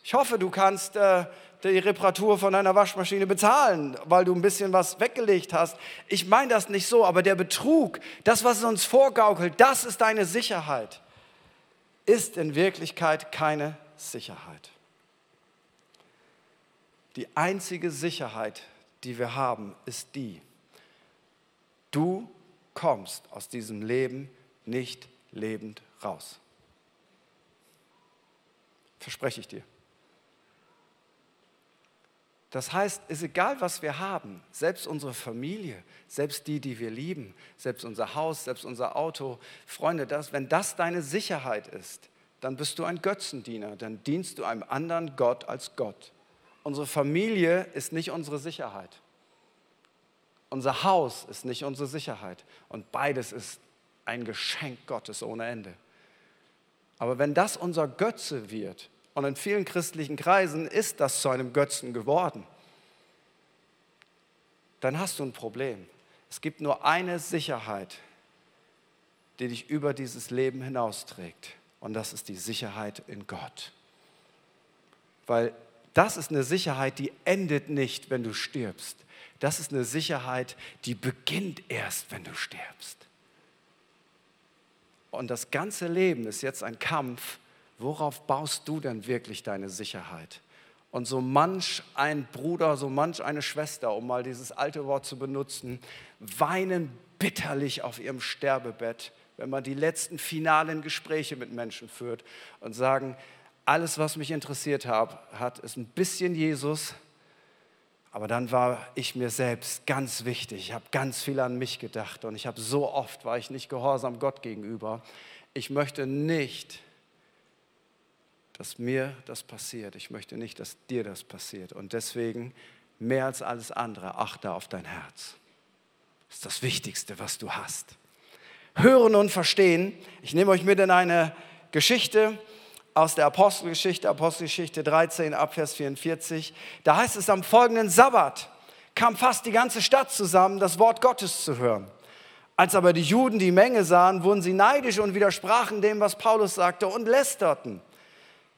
ich 0.03 0.15
hoffe, 0.15 0.39
du 0.39 0.51
kannst 0.51 0.97
äh, 0.97 1.27
die 1.63 1.79
Reparatur 1.79 2.39
von 2.39 2.53
deiner 2.53 2.75
Waschmaschine 2.75 3.27
bezahlen, 3.27 3.97
weil 4.05 4.25
du 4.25 4.35
ein 4.35 4.41
bisschen 4.41 4.73
was 4.73 4.99
weggelegt 4.99 5.53
hast. 5.53 5.77
Ich 6.09 6.27
meine 6.27 6.49
das 6.49 6.69
nicht 6.69 6.87
so, 6.87 7.05
aber 7.05 7.23
der 7.23 7.35
Betrug, 7.35 8.01
das, 8.25 8.45
was 8.45 8.59
es 8.59 8.65
uns 8.65 8.85
vorgaukelt, 8.85 9.55
das 9.59 9.85
ist 9.85 10.01
deine 10.01 10.25
Sicherheit, 10.25 11.01
ist 12.07 12.37
in 12.37 12.55
Wirklichkeit 12.55 13.31
keine 13.31 13.77
Sicherheit. 13.97 14.71
Die 17.17 17.29
einzige 17.35 17.91
Sicherheit, 17.91 18.63
die 19.05 19.19
wir 19.19 19.35
haben, 19.35 19.75
ist 19.85 20.15
die, 20.15 20.41
du 21.91 22.31
kommst 22.73 23.25
aus 23.33 23.49
diesem 23.49 23.83
Leben 23.83 24.31
nicht 24.65 25.09
lebend 25.33 25.83
raus. 26.03 26.39
Verspreche 29.01 29.41
ich 29.41 29.49
dir. 29.49 29.63
Das 32.51 32.73
heißt, 32.73 33.03
es 33.09 33.19
ist 33.19 33.25
egal, 33.25 33.61
was 33.61 33.81
wir 33.81 34.01
haben, 34.01 34.43
selbst 34.51 34.87
unsere 34.87 35.15
Familie, 35.15 35.83
selbst 36.09 36.49
die, 36.49 36.61
die 36.61 36.79
wir 36.81 36.91
lieben, 36.91 37.35
selbst 37.57 37.85
unser 37.85 38.17
Haus, 38.17 38.45
selbst 38.45 38.65
unser 38.65 38.97
Auto, 38.97 39.39
Freunde, 39.67 40.07
das, 40.07 40.33
wenn 40.33 40.49
das 40.49 40.75
deine 40.75 41.01
Sicherheit 41.01 41.69
ist, 41.69 42.09
dann 42.41 42.57
bist 42.57 42.79
du 42.79 42.85
ein 42.85 43.03
Götzendiener, 43.03 43.77
dann 43.77 44.03
dienst 44.03 44.39
du 44.39 44.45
einem 44.45 44.65
anderen 44.69 45.15
Gott 45.15 45.49
als 45.49 45.77
Gott. 45.77 46.13
Unsere 46.65 46.87
Familie 46.87 47.69
ist 47.75 47.93
nicht 47.93 48.11
unsere 48.11 48.39
Sicherheit. 48.39 49.01
Unser 50.49 50.83
Haus 50.83 51.27
ist 51.31 51.45
nicht 51.45 51.65
unsere 51.65 51.87
Sicherheit. 51.87 52.45
Und 52.69 52.91
beides 52.91 53.31
ist 53.31 53.61
ein 54.05 54.25
Geschenk 54.25 54.85
Gottes 54.87 55.23
ohne 55.23 55.47
Ende. 55.47 55.75
Aber 57.01 57.19
wenn 57.19 57.35
das 57.35 57.57
unser 57.57 57.89
Götze 57.89 58.53
wird, 58.53 58.89
und 59.15 59.25
in 59.25 59.35
vielen 59.35 59.65
christlichen 59.65 60.17
Kreisen 60.17 60.69
ist 60.69 61.01
das 61.01 61.21
zu 61.21 61.31
einem 61.31 61.53
Götzen 61.53 61.93
geworden, 61.93 62.47
dann 64.81 64.99
hast 64.99 65.19
du 65.19 65.25
ein 65.25 65.33
Problem. 65.33 65.87
Es 66.31 66.41
gibt 66.41 66.61
nur 66.61 66.85
eine 66.85 67.19
Sicherheit, 67.19 67.99
die 69.39 69.49
dich 69.49 69.69
über 69.69 69.95
dieses 69.95 70.31
Leben 70.31 70.63
hinausträgt. 70.63 71.55
Und 71.81 71.95
das 71.95 72.13
ist 72.13 72.29
die 72.29 72.37
Sicherheit 72.37 73.03
in 73.09 73.27
Gott. 73.27 73.73
Weil 75.27 75.55
das 75.95 76.17
ist 76.17 76.31
eine 76.31 76.45
Sicherheit, 76.45 76.99
die 76.99 77.13
endet 77.25 77.69
nicht, 77.69 78.11
wenn 78.11 78.23
du 78.23 78.33
stirbst. 78.33 78.97
Das 79.39 79.59
ist 79.59 79.73
eine 79.73 79.85
Sicherheit, 79.85 80.57
die 80.85 80.95
beginnt 80.95 81.63
erst, 81.71 82.11
wenn 82.13 82.25
du 82.25 82.35
stirbst. 82.35 83.07
Und 85.11 85.31
das 85.31 85.51
ganze 85.51 85.89
Leben 85.89 86.27
ist 86.27 86.43
jetzt 86.43 86.63
ein 86.63 86.79
Kampf, 86.79 87.39
worauf 87.79 88.27
baust 88.27 88.69
du 88.69 88.81
denn 88.81 89.07
wirklich 89.07 89.43
deine 89.43 89.69
Sicherheit? 89.69 90.41
Und 90.91 91.07
so 91.07 91.21
manch 91.21 91.83
ein 91.95 92.27
Bruder, 92.33 92.77
so 92.77 92.89
manch 92.89 93.23
eine 93.23 93.43
Schwester, 93.43 93.95
um 93.95 94.07
mal 94.07 94.23
dieses 94.23 94.53
alte 94.53 94.87
Wort 94.87 95.07
zu 95.07 95.19
benutzen, 95.19 95.81
weinen 96.19 96.91
bitterlich 97.19 97.83
auf 97.83 98.01
ihrem 98.01 98.21
Sterbebett, 98.21 99.13
wenn 99.37 99.51
man 99.51 99.63
die 99.63 99.75
letzten 99.75 100.19
finalen 100.19 100.83
Gespräche 100.83 101.37
mit 101.37 101.53
Menschen 101.53 101.89
führt 101.89 102.25
und 102.61 102.75
sagen, 102.75 103.17
alles, 103.65 103.99
was 103.99 104.17
mich 104.17 104.33
interessiert 104.33 104.87
hat, 104.87 105.59
ist 105.61 105.77
ein 105.77 105.87
bisschen 105.87 106.35
Jesus, 106.35 106.95
aber 108.13 108.27
dann 108.27 108.51
war 108.51 108.87
ich 108.95 109.15
mir 109.15 109.31
selbst 109.31 109.87
ganz 109.87 110.25
wichtig. 110.25 110.59
Ich 110.59 110.73
habe 110.73 110.85
ganz 110.91 111.23
viel 111.23 111.39
an 111.39 111.59
mich 111.59 111.79
gedacht 111.79 112.25
und 112.25 112.35
ich 112.35 112.47
habe 112.47 112.61
so 112.61 112.91
oft, 112.91 113.25
war 113.25 113.39
ich 113.39 113.51
nicht 113.51 113.69
gehorsam 113.69 114.19
Gott 114.19 114.43
gegenüber. 114.43 115.03
Ich 115.55 115.71
möchte 115.71 116.07
nicht, 116.07 116.81
dass 118.55 118.79
mir 118.79 119.17
das 119.27 119.43
passiert. 119.43 119.95
Ich 119.95 120.11
möchte 120.11 120.37
nicht, 120.37 120.59
dass 120.59 120.77
dir 120.89 121.05
das 121.05 121.23
passiert. 121.23 121.73
Und 121.73 121.93
deswegen, 121.93 122.53
mehr 122.99 123.27
als 123.27 123.43
alles 123.43 123.71
andere, 123.71 124.17
achte 124.17 124.53
auf 124.53 124.67
dein 124.67 124.85
Herz. 124.85 125.37
Das 126.29 126.37
ist 126.37 126.47
das 126.47 126.63
Wichtigste, 126.63 127.19
was 127.19 127.39
du 127.39 127.51
hast. 127.51 127.97
Hören 128.75 129.15
und 129.15 129.31
verstehen. 129.31 129.95
Ich 130.21 130.35
nehme 130.35 130.51
euch 130.51 130.65
mit 130.65 130.81
in 130.81 130.91
eine 130.91 131.35
Geschichte 131.71 132.39
aus 132.95 133.15
der 133.15 133.27
Apostelgeschichte, 133.27 134.09
Apostelgeschichte 134.09 134.83
13, 134.83 135.35
Abvers 135.35 135.75
44. 135.75 136.53
Da 136.85 136.97
heißt 136.97 137.17
es, 137.17 137.31
am 137.31 137.43
folgenden 137.43 137.89
Sabbat 137.89 138.49
kam 138.95 139.17
fast 139.17 139.47
die 139.47 139.53
ganze 139.53 139.83
Stadt 139.83 140.11
zusammen, 140.11 140.59
das 140.59 140.79
Wort 140.79 141.01
Gottes 141.01 141.45
zu 141.45 141.57
hören. 141.59 141.87
Als 142.57 142.75
aber 142.75 142.93
die 142.93 143.03
Juden 143.03 143.39
die 143.39 143.53
Menge 143.53 143.85
sahen, 143.85 144.23
wurden 144.23 144.43
sie 144.43 144.53
neidisch 144.53 144.99
und 144.99 145.15
widersprachen 145.15 145.81
dem, 145.81 146.01
was 146.01 146.17
Paulus 146.17 146.57
sagte 146.57 146.87
und 146.87 147.09
lästerten. 147.09 147.81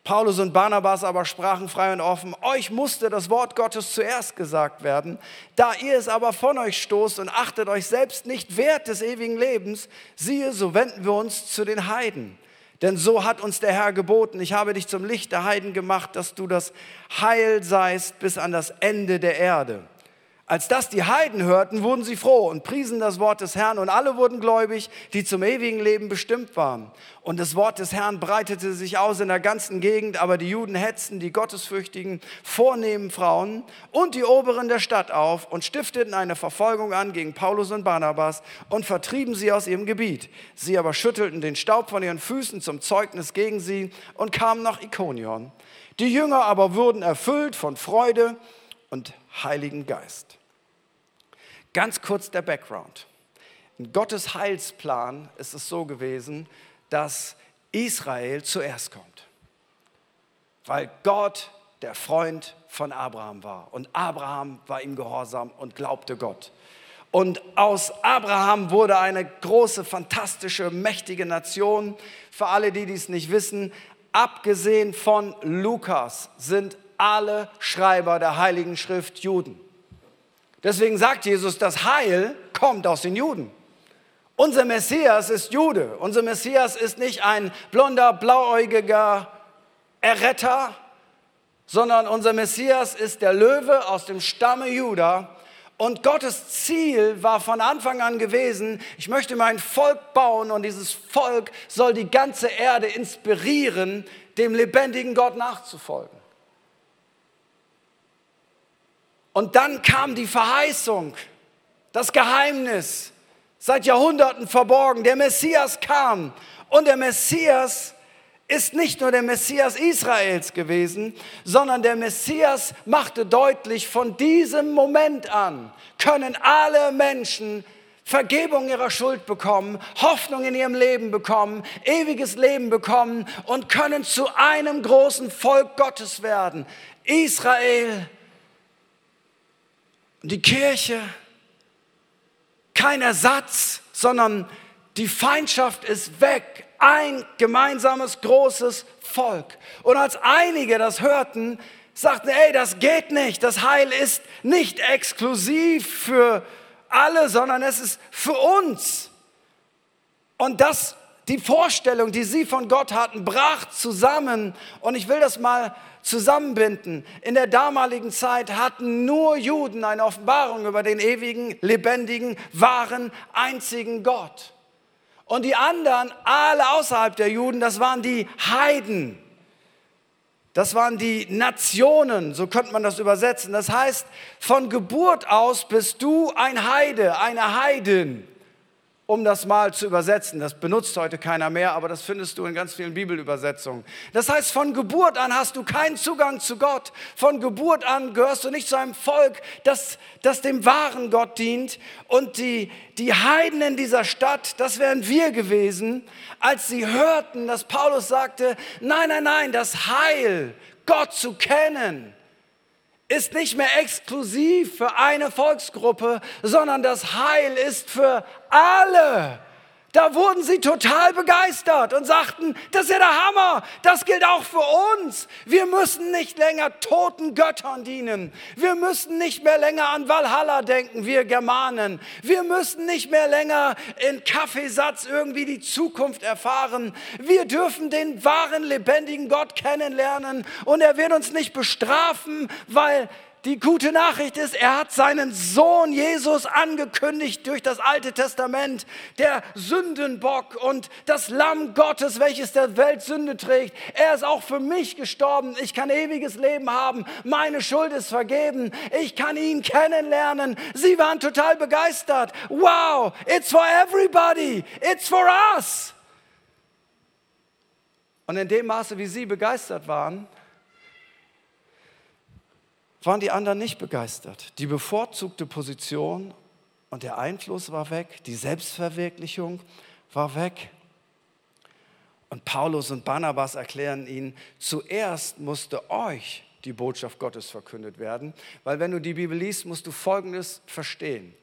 Paulus 0.05 0.41
und 0.41 0.53
Barnabas 0.53 1.05
aber 1.05 1.25
sprachen 1.25 1.69
frei 1.69 1.93
und 1.93 2.01
offen, 2.01 2.35
euch 2.43 2.73
musste 2.73 3.09
das 3.09 3.31
Wort 3.31 3.55
Gottes 3.55 3.95
zuerst 3.95 4.35
gesagt 4.35 4.83
werden, 4.83 5.19
da 5.55 5.75
ihr 5.75 5.97
es 5.97 6.09
aber 6.09 6.33
von 6.33 6.59
euch 6.59 6.83
stoßt 6.83 7.21
und 7.21 7.29
achtet 7.29 7.69
euch 7.69 7.87
selbst 7.87 8.27
nicht 8.27 8.57
wert 8.57 8.89
des 8.89 9.01
ewigen 9.01 9.39
Lebens, 9.39 9.89
siehe, 10.17 10.53
so 10.53 10.75
wenden 10.75 11.05
wir 11.05 11.13
uns 11.13 11.47
zu 11.47 11.65
den 11.65 11.87
Heiden. 11.87 12.37
Denn 12.83 12.97
so 12.97 13.25
hat 13.25 13.41
uns 13.41 13.61
der 13.61 13.73
Herr 13.73 13.93
geboten, 13.93 14.41
ich 14.41 14.53
habe 14.53 14.75
dich 14.75 14.89
zum 14.89 15.05
Licht 15.05 15.31
der 15.31 15.45
Heiden 15.45 15.73
gemacht, 15.73 16.17
dass 16.17 16.35
du 16.35 16.49
das 16.49 16.73
Heil 17.21 17.63
seist 17.63 18.19
bis 18.19 18.39
an 18.39 18.51
das 18.51 18.71
Ende 18.81 19.21
der 19.21 19.39
Erde. 19.39 19.85
Als 20.53 20.69
das 20.69 20.91
die 20.91 21.03
Heiden 21.03 21.43
hörten, 21.45 21.83
wurden 21.83 22.05
sie 22.05 22.15
froh 22.15 22.51
und 22.51 22.63
priesen 22.63 23.01
das 23.01 23.19
Wort 23.19 23.41
des 23.41 23.57
Herrn 23.57 23.79
und 23.79 23.89
alle 23.89 24.19
wurden 24.19 24.39
gläubig, 24.39 24.91
die 25.15 25.25
zum 25.25 25.43
ewigen 25.43 25.81
Leben 25.81 26.11
bestimmt 26.11 26.59
waren. 26.59 26.91
Und 27.23 27.41
das 27.41 27.55
Wort 27.55 27.79
des 27.79 27.95
Herrn 27.95 28.21
breitete 28.21 28.75
sich 28.75 28.99
aus 28.99 29.21
in 29.21 29.29
der 29.29 29.41
ganzen 29.41 29.81
Gegend, 29.81 30.21
aber 30.21 30.37
die 30.37 30.51
Juden 30.51 30.75
hetzten 30.75 31.21
die 31.21 31.33
gottesfürchtigen, 31.33 32.21
vornehmen 32.43 33.11
Frauen 33.11 33.65
und 33.93 34.15
die 34.15 34.25
Oberen 34.25 34.69
der 34.69 34.79
Stadt 34.79 35.11
auf 35.11 35.51
und 35.51 35.65
stifteten 35.65 36.13
eine 36.13 36.37
Verfolgung 36.37 36.93
an 36.93 37.15
gegen 37.15 37.33
Paulus 37.33 37.71
und 37.71 37.83
Barnabas 37.83 38.43
und 38.69 38.85
vertrieben 38.85 39.35
sie 39.35 39.53
aus 39.53 39.67
ihrem 39.67 39.87
Gebiet. 39.87 40.29
Sie 40.55 40.77
aber 40.77 40.93
schüttelten 40.93 41.41
den 41.41 41.57
Staub 41.57 41.89
von 41.89 42.03
ihren 42.03 42.19
Füßen 42.19 42.61
zum 42.61 42.83
Zeugnis 42.83 43.33
gegen 43.33 43.59
sie 43.59 43.91
und 44.13 44.33
kamen 44.33 44.63
nach 44.63 44.83
Ikonion. 44.83 45.51
Die 45.99 46.13
Jünger 46.13 46.45
aber 46.45 46.75
wurden 46.75 47.01
erfüllt 47.01 47.57
von 47.57 47.79
Freude 47.79 48.37
und 48.91 49.15
Heiligen 49.43 49.87
Geist. 49.87 50.37
Ganz 51.73 52.03
kurz 52.03 52.31
der 52.31 52.43
Background. 52.43 53.07
In 53.79 53.93
Gottes 53.93 54.35
Heilsplan 54.35 55.29
ist 55.39 55.55
es 55.55 55.69
so 55.69 55.87
gewesen, 55.87 56.47
dass 56.91 57.37
Israel 57.73 58.43
zuerst 58.43 58.91
kommt, 58.91 59.27
weil 60.67 60.91
Gott 61.03 61.51
der 61.81 61.95
Freund 61.95 62.55
von 62.69 62.93
Abraham 62.93 63.43
war 63.43 63.69
und 63.73 63.89
Abraham 63.95 64.61
war 64.67 64.83
ihm 64.83 64.95
gehorsam 64.95 65.51
und 65.59 65.75
glaubte 65.75 66.17
Gott. 66.17 66.53
Und 67.11 67.43
aus 67.57 67.93
Abraham 68.03 68.71
wurde 68.71 68.99
eine 68.99 69.25
große, 69.25 69.85
fantastische, 69.85 70.71
mächtige 70.71 71.27
Nation. 71.27 71.95
Für 72.31 72.47
alle, 72.47 72.73
die 72.73 72.87
dies 72.87 73.11
nicht 73.11 73.31
wissen, 73.31 73.73
abgesehen 74.13 74.95
von 74.95 75.35
Lukas 75.43 76.31
sind 76.39 76.79
alle 76.97 77.51
Schreiber 77.59 78.19
der 78.19 78.39
Heiligen 78.39 78.79
Schrift 78.79 79.19
Juden. 79.19 79.61
Deswegen 80.63 80.97
sagt 80.97 81.25
Jesus, 81.27 81.59
das 81.59 81.85
Heil 81.85 82.37
kommt 82.53 82.87
aus 82.87 83.03
den 83.03 83.17
Juden. 83.17 83.51
Unser 84.37 84.65
Messias 84.65 85.31
ist 85.31 85.53
Jude. 85.53 85.97
Unser 85.99 86.23
Messias 86.23 86.77
ist 86.77 86.99
nicht 86.99 87.25
ein 87.25 87.53
blonder, 87.71 88.13
blauäugiger 88.13 89.29
Erretter, 90.01 90.75
sondern 91.67 92.07
unser 92.07 92.33
Messias 92.33 92.95
ist 92.95 93.23
der 93.23 93.33
Löwe 93.33 93.89
aus 93.89 94.07
dem 94.07 94.21
Stamme 94.21 94.69
Juda. 94.69 95.37
Und 95.79 96.03
Gottes 96.03 96.49
Ziel 96.49 97.23
war 97.23 97.41
von 97.41 97.61
Anfang 97.61 98.01
an 98.01 98.19
gewesen, 98.19 98.81
ich 98.99 99.09
möchte 99.09 99.37
mein 99.37 99.59
Volk 99.59 100.13
bauen 100.13 100.51
und 100.51 100.63
dieses 100.63 100.93
Volk 100.93 101.51
soll 101.67 101.93
die 101.93 102.11
ganze 102.11 102.47
Erde 102.47 102.87
inspirieren, 102.87 104.05
dem 104.39 104.55
lebendigen 104.55 105.15
Gott 105.15 105.37
nachzufolgen. 105.37 106.22
Und 109.33 109.57
dann 109.57 109.83
kam 109.83 110.15
die 110.15 110.27
Verheißung, 110.27 111.15
das 111.93 112.13
Geheimnis, 112.13 113.13
seit 113.59 113.87
Jahrhunderten 113.87 114.49
verborgen. 114.49 115.05
Der 115.05 115.17
Messias 115.17 115.81
kam 115.81 116.33
und 116.69 116.87
der 116.87 116.97
Messias 116.97 117.95
ist 118.49 118.75
nicht 118.75 119.01
nur 119.01 119.11
der 119.11 119.23
Messias 119.23 119.77
Israels 119.77 120.53
gewesen, 120.53 121.15
sondern 121.45 121.83
der 121.83 121.97
Messias 121.97 122.75
machte 122.85 123.25
deutlich, 123.25 123.89
von 123.89 124.17
diesem 124.17 124.73
Moment 124.73 125.33
an 125.33 125.73
können 125.99 126.37
alle 126.43 126.93
Menschen 126.93 127.65
Vergebung 128.05 128.69
ihrer 128.69 128.91
Schuld 128.91 129.27
bekommen, 129.27 129.79
Hoffnung 130.03 130.45
in 130.45 130.55
ihrem 130.57 130.75
Leben 130.75 131.13
bekommen, 131.13 131.63
ewiges 131.85 132.35
Leben 132.35 132.69
bekommen 132.69 133.27
und 133.47 133.69
können 133.69 134.03
zu 134.03 134.27
einem 134.35 134.83
großen 134.83 135.31
Volk 135.31 135.77
Gottes 135.77 136.23
werden. 136.23 136.67
Israel, 137.05 138.09
die 140.23 140.41
Kirche, 140.41 141.01
kein 142.75 143.03
Ersatz, 143.03 143.83
sondern 143.93 144.49
die 144.97 145.09
Feindschaft 145.09 145.85
ist 145.85 146.21
weg 146.21 146.67
ein 146.79 147.25
gemeinsames 147.39 148.21
großes 148.21 148.85
Volk. 149.01 149.57
Und 149.83 149.97
als 149.97 150.17
einige 150.21 150.79
das 150.79 151.01
hörten, 151.01 151.59
sagten, 151.95 152.29
ey, 152.29 152.53
das 152.53 152.79
geht 152.79 153.11
nicht. 153.11 153.43
Das 153.43 153.63
Heil 153.63 153.93
ist 153.93 154.23
nicht 154.43 154.81
exklusiv 154.81 155.89
für 155.89 156.45
alle, 156.89 157.29
sondern 157.29 157.63
es 157.63 157.79
ist 157.79 158.01
für 158.11 158.33
uns. 158.33 159.11
Und 160.39 160.61
das, 160.61 160.97
die 161.29 161.39
Vorstellung, 161.39 162.11
die 162.11 162.25
sie 162.25 162.45
von 162.45 162.69
Gott 162.69 162.93
hatten, 162.93 163.25
brach 163.25 163.69
zusammen. 163.71 164.55
Und 164.81 164.97
ich 164.97 165.09
will 165.09 165.21
das 165.21 165.39
mal 165.39 165.75
zusammenbinden. 166.03 167.07
In 167.23 167.35
der 167.35 167.47
damaligen 167.47 168.11
Zeit 168.11 168.51
hatten 168.57 169.05
nur 169.05 169.37
Juden 169.37 169.85
eine 169.85 170.05
Offenbarung 170.05 170.67
über 170.67 170.83
den 170.83 170.99
ewigen, 170.99 171.57
lebendigen, 171.61 172.37
wahren, 172.53 173.13
einzigen 173.33 174.03
Gott. 174.03 174.53
Und 175.25 175.45
die 175.45 175.55
anderen, 175.55 176.13
alle 176.25 176.71
außerhalb 176.73 177.15
der 177.15 177.31
Juden, 177.31 177.61
das 177.61 177.79
waren 177.79 178.03
die 178.03 178.29
Heiden. 178.51 179.19
Das 180.55 180.75
waren 180.75 180.99
die 180.99 181.27
Nationen, 181.31 182.35
so 182.35 182.47
könnte 182.47 182.73
man 182.73 182.83
das 182.83 182.99
übersetzen. 182.99 183.53
Das 183.53 183.71
heißt, 183.71 184.07
von 184.39 184.69
Geburt 184.69 185.27
aus 185.31 185.67
bist 185.67 186.03
du 186.03 186.31
ein 186.35 186.71
Heide, 186.71 187.19
eine 187.19 187.63
Heidin 187.63 188.29
um 189.07 189.25
das 189.25 189.47
mal 189.47 189.75
zu 189.75 189.87
übersetzen. 189.87 190.39
Das 190.39 190.55
benutzt 190.55 190.97
heute 190.97 191.19
keiner 191.19 191.51
mehr, 191.51 191.73
aber 191.73 191.89
das 191.89 192.03
findest 192.03 192.39
du 192.39 192.47
in 192.47 192.55
ganz 192.55 192.75
vielen 192.75 192.95
Bibelübersetzungen. 192.95 193.85
Das 194.13 194.29
heißt, 194.29 194.53
von 194.53 194.75
Geburt 194.75 195.19
an 195.19 195.35
hast 195.35 195.57
du 195.57 195.65
keinen 195.65 195.97
Zugang 195.97 196.39
zu 196.41 196.57
Gott. 196.57 196.93
Von 197.17 197.41
Geburt 197.41 197.85
an 197.85 198.15
gehörst 198.15 198.45
du 198.45 198.51
nicht 198.51 198.69
zu 198.69 198.77
einem 198.77 198.95
Volk, 198.95 199.43
das, 199.65 199.99
das 200.23 200.41
dem 200.41 200.65
wahren 200.65 201.11
Gott 201.11 201.39
dient. 201.39 201.79
Und 202.07 202.39
die, 202.39 202.71
die 202.97 203.13
Heiden 203.13 203.61
in 203.61 203.77
dieser 203.77 204.05
Stadt, 204.05 204.61
das 204.61 204.79
wären 204.79 205.07
wir 205.07 205.33
gewesen, 205.33 206.05
als 206.39 206.69
sie 206.69 206.87
hörten, 206.87 207.49
dass 207.49 207.65
Paulus 207.65 208.09
sagte, 208.09 208.57
nein, 208.81 209.09
nein, 209.09 209.25
nein, 209.25 209.53
das 209.53 209.89
Heil, 209.89 210.55
Gott 210.87 211.13
zu 211.13 211.35
kennen, 211.35 212.15
ist 213.13 213.35
nicht 213.35 213.57
mehr 213.57 213.79
exklusiv 213.81 214.79
für 214.79 214.97
eine 214.97 215.31
Volksgruppe, 215.31 216.21
sondern 216.43 216.83
das 216.83 217.13
Heil 217.15 217.55
ist 217.69 217.91
für 217.91 218.25
alle. 218.49 219.39
Da 219.93 220.15
wurden 220.15 220.43
sie 220.43 220.59
total 220.59 221.13
begeistert 221.13 221.93
und 221.93 222.07
sagten, 222.07 222.57
das 222.71 222.85
ist 222.85 222.93
ja 222.93 222.99
der 222.99 223.27
Hammer, 223.27 223.63
das 223.83 224.07
gilt 224.07 224.25
auch 224.25 224.43
für 224.43 224.65
uns. 224.97 225.29
Wir 225.45 225.67
müssen 225.67 226.11
nicht 226.13 226.39
länger 226.39 226.81
toten 226.81 227.35
Göttern 227.35 227.85
dienen. 227.85 228.33
Wir 228.57 228.75
müssen 228.75 229.19
nicht 229.19 229.45
mehr 229.45 229.59
länger 229.59 229.91
an 229.91 230.09
Valhalla 230.09 230.63
denken, 230.63 231.05
wir 231.05 231.27
Germanen. 231.27 232.01
Wir 232.23 232.43
müssen 232.43 232.87
nicht 232.87 233.11
mehr 233.11 233.29
länger 233.29 233.77
in 234.09 234.25
Kaffeesatz 234.25 235.05
irgendwie 235.05 235.45
die 235.45 235.61
Zukunft 235.61 236.23
erfahren. 236.23 236.95
Wir 237.21 237.45
dürfen 237.45 237.91
den 237.91 238.25
wahren, 238.25 238.63
lebendigen 238.63 239.29
Gott 239.29 239.55
kennenlernen 239.57 240.47
und 240.65 240.81
er 240.81 240.97
wird 240.97 241.13
uns 241.13 241.33
nicht 241.33 241.53
bestrafen, 241.53 242.49
weil 242.67 243.11
die 243.45 243.59
gute 243.59 243.91
Nachricht 243.91 244.37
ist, 244.37 244.55
er 244.55 244.79
hat 244.79 244.93
seinen 244.93 245.33
Sohn 245.33 245.93
Jesus 245.93 246.47
angekündigt 246.47 247.45
durch 247.47 247.61
das 247.61 247.81
Alte 247.81 248.13
Testament, 248.13 248.87
der 249.19 249.43
Sündenbock 249.55 250.55
und 250.63 250.89
das 251.07 251.29
Lamm 251.29 251.75
Gottes, 251.75 252.21
welches 252.21 252.53
der 252.53 252.77
Welt 252.77 253.03
Sünde 253.03 253.37
trägt. 253.37 253.77
Er 253.95 254.15
ist 254.15 254.25
auch 254.25 254.45
für 254.45 254.61
mich 254.61 254.95
gestorben. 254.95 255.57
Ich 255.61 255.75
kann 255.75 255.91
ewiges 255.91 256.37
Leben 256.37 256.71
haben. 256.71 257.05
Meine 257.25 257.63
Schuld 257.63 257.93
ist 257.93 258.09
vergeben. 258.09 258.71
Ich 259.01 259.17
kann 259.17 259.37
ihn 259.37 259.63
kennenlernen. 259.63 260.57
Sie 260.75 260.97
waren 260.97 261.19
total 261.19 261.57
begeistert. 261.57 262.33
Wow, 262.49 263.13
it's 263.27 263.51
for 263.51 263.65
everybody. 263.83 264.63
It's 264.81 265.09
for 265.09 265.27
us. 265.57 265.95
Und 268.27 268.37
in 268.37 268.47
dem 268.47 268.67
Maße, 268.67 268.97
wie 268.97 269.07
sie 269.07 269.27
begeistert 269.27 269.89
waren, 269.89 270.29
waren 273.07 273.21
die 273.21 273.31
anderen 273.31 273.59
nicht 273.59 273.79
begeistert. 273.79 274.59
Die 274.59 274.67
bevorzugte 274.67 275.47
Position 275.47 276.35
und 276.91 277.03
der 277.03 277.19
Einfluss 277.19 277.73
war 277.73 277.91
weg, 277.91 278.23
die 278.25 278.35
Selbstverwirklichung 278.35 279.61
war 280.13 280.35
weg. 280.35 280.71
Und 282.29 282.45
Paulus 282.45 282.91
und 282.91 283.05
Barnabas 283.05 283.55
erklären 283.55 284.07
ihnen, 284.07 284.37
zuerst 284.59 285.39
musste 285.39 285.91
euch 285.91 286.45
die 286.65 286.73
Botschaft 286.73 287.19
Gottes 287.19 287.51
verkündet 287.51 287.99
werden, 287.99 288.33
weil 288.65 288.79
wenn 288.79 288.91
du 288.91 289.01
die 289.01 289.15
Bibel 289.15 289.37
liest, 289.37 289.67
musst 289.67 289.87
du 289.87 289.91
Folgendes 289.91 290.63
verstehen. 290.67 291.35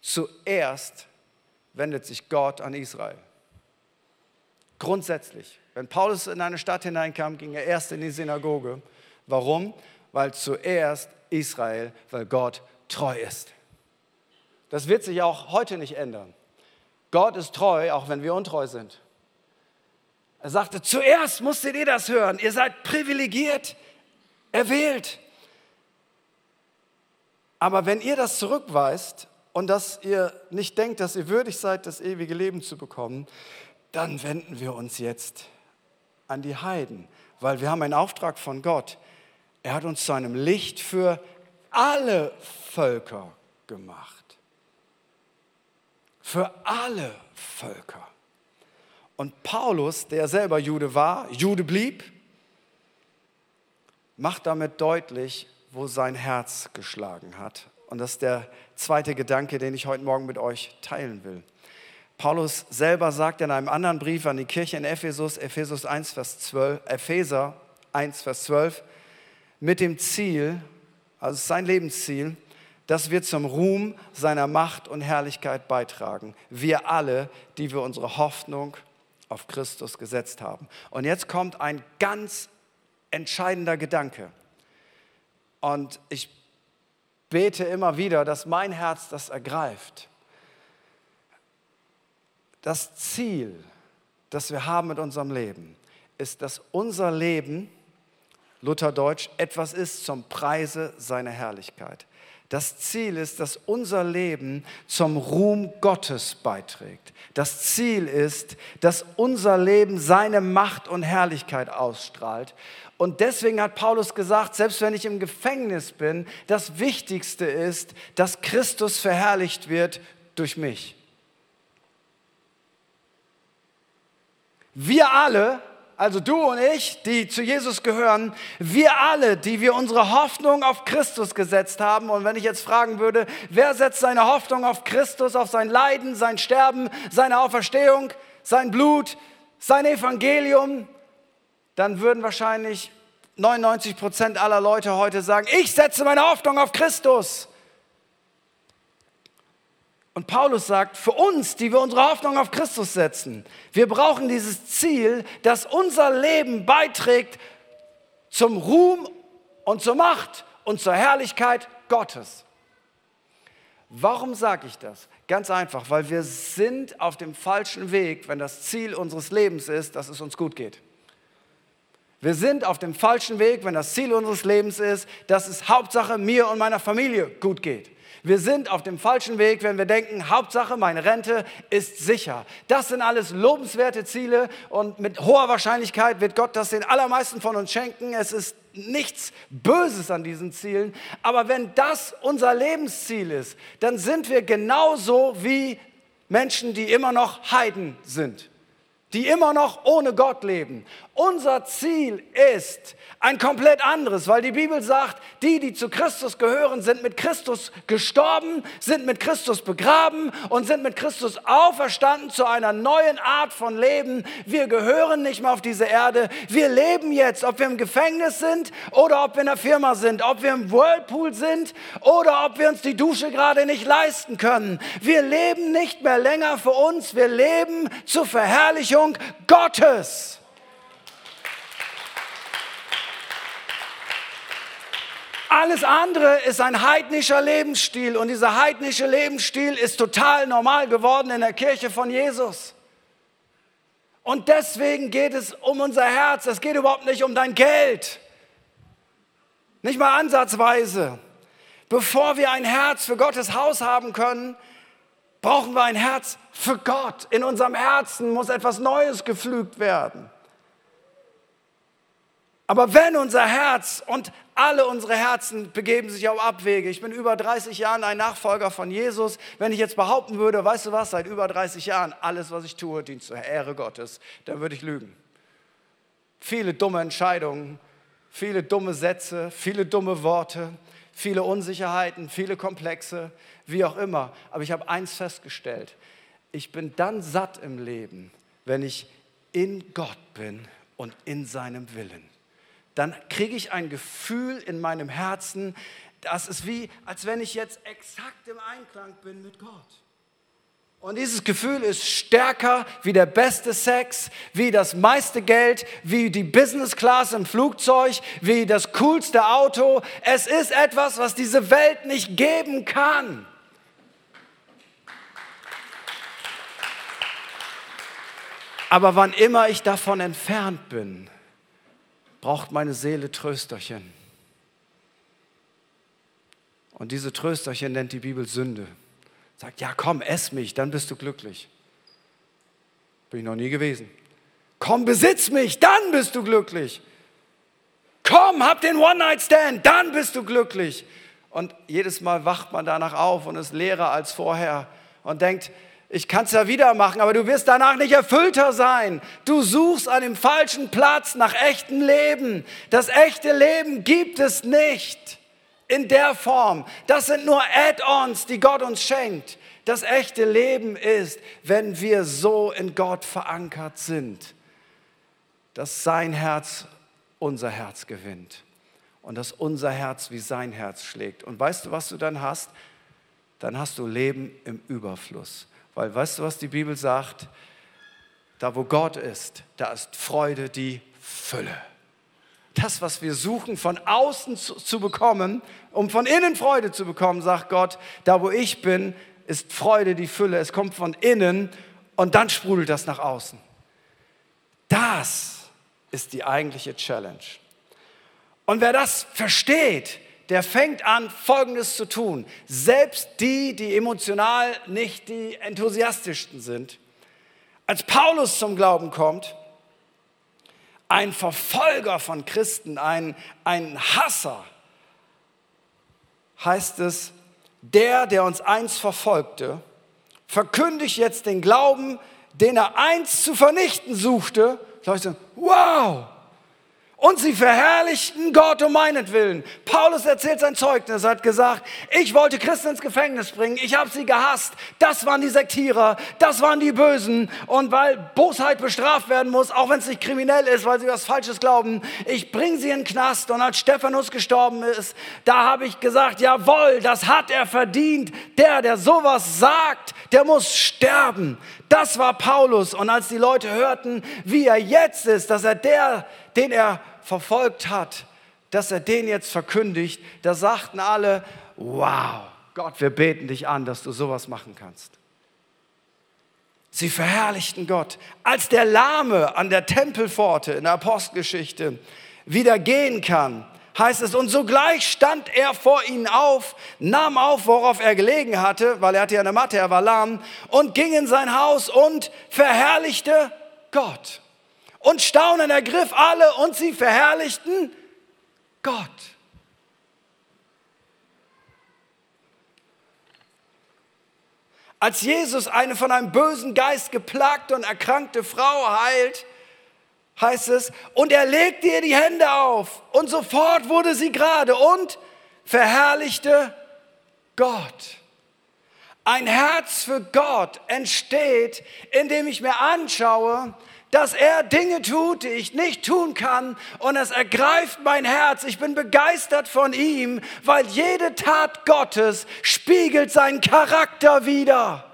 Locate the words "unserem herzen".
257.44-258.30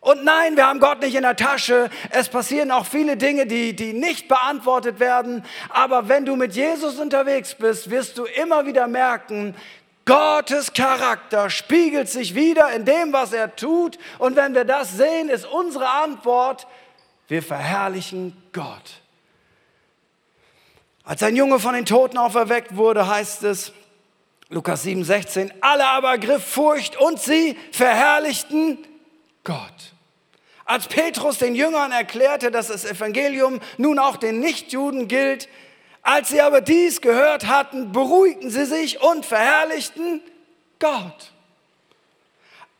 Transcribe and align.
Und 0.00 0.24
nein, 0.24 0.56
wir 0.56 0.66
haben 0.66 0.80
Gott 0.80 1.00
nicht 1.00 1.14
in 1.14 1.22
der 1.22 1.36
Tasche. 1.36 1.90
Es 2.08 2.28
passieren 2.28 2.72
auch 2.72 2.86
viele 2.86 3.16
Dinge, 3.16 3.46
die, 3.46 3.76
die 3.76 3.92
nicht 3.92 4.26
beantwortet 4.26 4.98
werden. 4.98 5.44
Aber 5.68 6.08
wenn 6.08 6.24
du 6.24 6.34
mit 6.34 6.56
Jesus 6.56 6.98
unterwegs 6.98 7.54
bist, 7.54 7.88
wirst 7.88 8.18
du 8.18 8.24
immer 8.24 8.66
wieder 8.66 8.88
merken, 8.88 9.54
Gottes 10.06 10.72
Charakter 10.72 11.50
spiegelt 11.50 12.08
sich 12.08 12.34
wieder 12.34 12.72
in 12.72 12.84
dem, 12.84 13.12
was 13.12 13.32
er 13.32 13.54
tut. 13.54 13.96
Und 14.18 14.34
wenn 14.34 14.56
wir 14.56 14.64
das 14.64 14.96
sehen, 14.96 15.28
ist 15.28 15.46
unsere 15.46 15.88
Antwort, 15.88 16.66
wir 17.30 17.42
verherrlichen 17.42 18.36
Gott. 18.52 19.00
Als 21.04 21.22
ein 21.22 21.36
Junge 21.36 21.58
von 21.58 21.74
den 21.74 21.86
Toten 21.86 22.18
auferweckt 22.18 22.76
wurde, 22.76 23.08
heißt 23.08 23.44
es, 23.44 23.72
Lukas 24.48 24.82
7, 24.82 25.04
16, 25.04 25.52
alle 25.60 25.86
aber 25.86 26.18
griff 26.18 26.44
Furcht 26.44 26.96
und 26.96 27.20
sie 27.20 27.56
verherrlichten 27.72 28.78
Gott. 29.44 29.94
Als 30.64 30.88
Petrus 30.88 31.38
den 31.38 31.54
Jüngern 31.54 31.92
erklärte, 31.92 32.50
dass 32.50 32.68
das 32.68 32.84
Evangelium 32.84 33.60
nun 33.78 33.98
auch 33.98 34.16
den 34.16 34.40
Nichtjuden 34.40 35.08
gilt, 35.08 35.48
als 36.02 36.30
sie 36.30 36.40
aber 36.40 36.60
dies 36.60 37.00
gehört 37.00 37.46
hatten, 37.46 37.92
beruhigten 37.92 38.50
sie 38.50 38.64
sich 38.66 39.00
und 39.00 39.26
verherrlichten 39.26 40.20
Gott. 40.78 41.32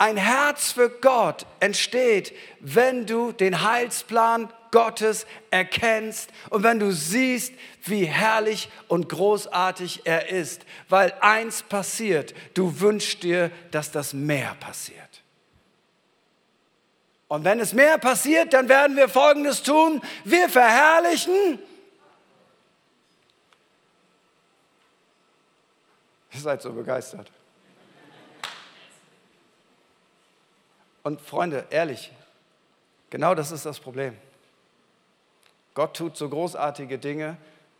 Ein 0.00 0.16
Herz 0.16 0.72
für 0.72 0.88
Gott 0.88 1.44
entsteht, 1.60 2.34
wenn 2.58 3.04
du 3.04 3.32
den 3.32 3.60
Heilsplan 3.60 4.50
Gottes 4.70 5.26
erkennst 5.50 6.30
und 6.48 6.62
wenn 6.62 6.78
du 6.78 6.90
siehst, 6.90 7.52
wie 7.84 8.06
herrlich 8.06 8.70
und 8.88 9.10
großartig 9.10 10.06
er 10.06 10.30
ist. 10.30 10.62
Weil 10.88 11.12
eins 11.20 11.62
passiert, 11.62 12.32
du 12.54 12.80
wünschst 12.80 13.22
dir, 13.22 13.50
dass 13.72 13.92
das 13.92 14.14
mehr 14.14 14.56
passiert. 14.58 15.22
Und 17.28 17.44
wenn 17.44 17.60
es 17.60 17.74
mehr 17.74 17.98
passiert, 17.98 18.54
dann 18.54 18.70
werden 18.70 18.96
wir 18.96 19.06
Folgendes 19.06 19.62
tun. 19.62 20.00
Wir 20.24 20.48
verherrlichen. 20.48 21.58
Ihr 26.32 26.40
seid 26.40 26.62
so 26.62 26.72
begeistert. 26.72 27.30
Und 31.11 31.20
Freunde, 31.20 31.64
ehrlich, 31.70 32.12
genau 33.11 33.35
das 33.35 33.51
ist 33.51 33.66
das 33.66 33.81
Problem. 33.81 34.16
Gott 35.75 35.96
tut 35.96 36.16
so 36.16 36.29
großartige 36.29 36.99
Dinge 36.99 37.37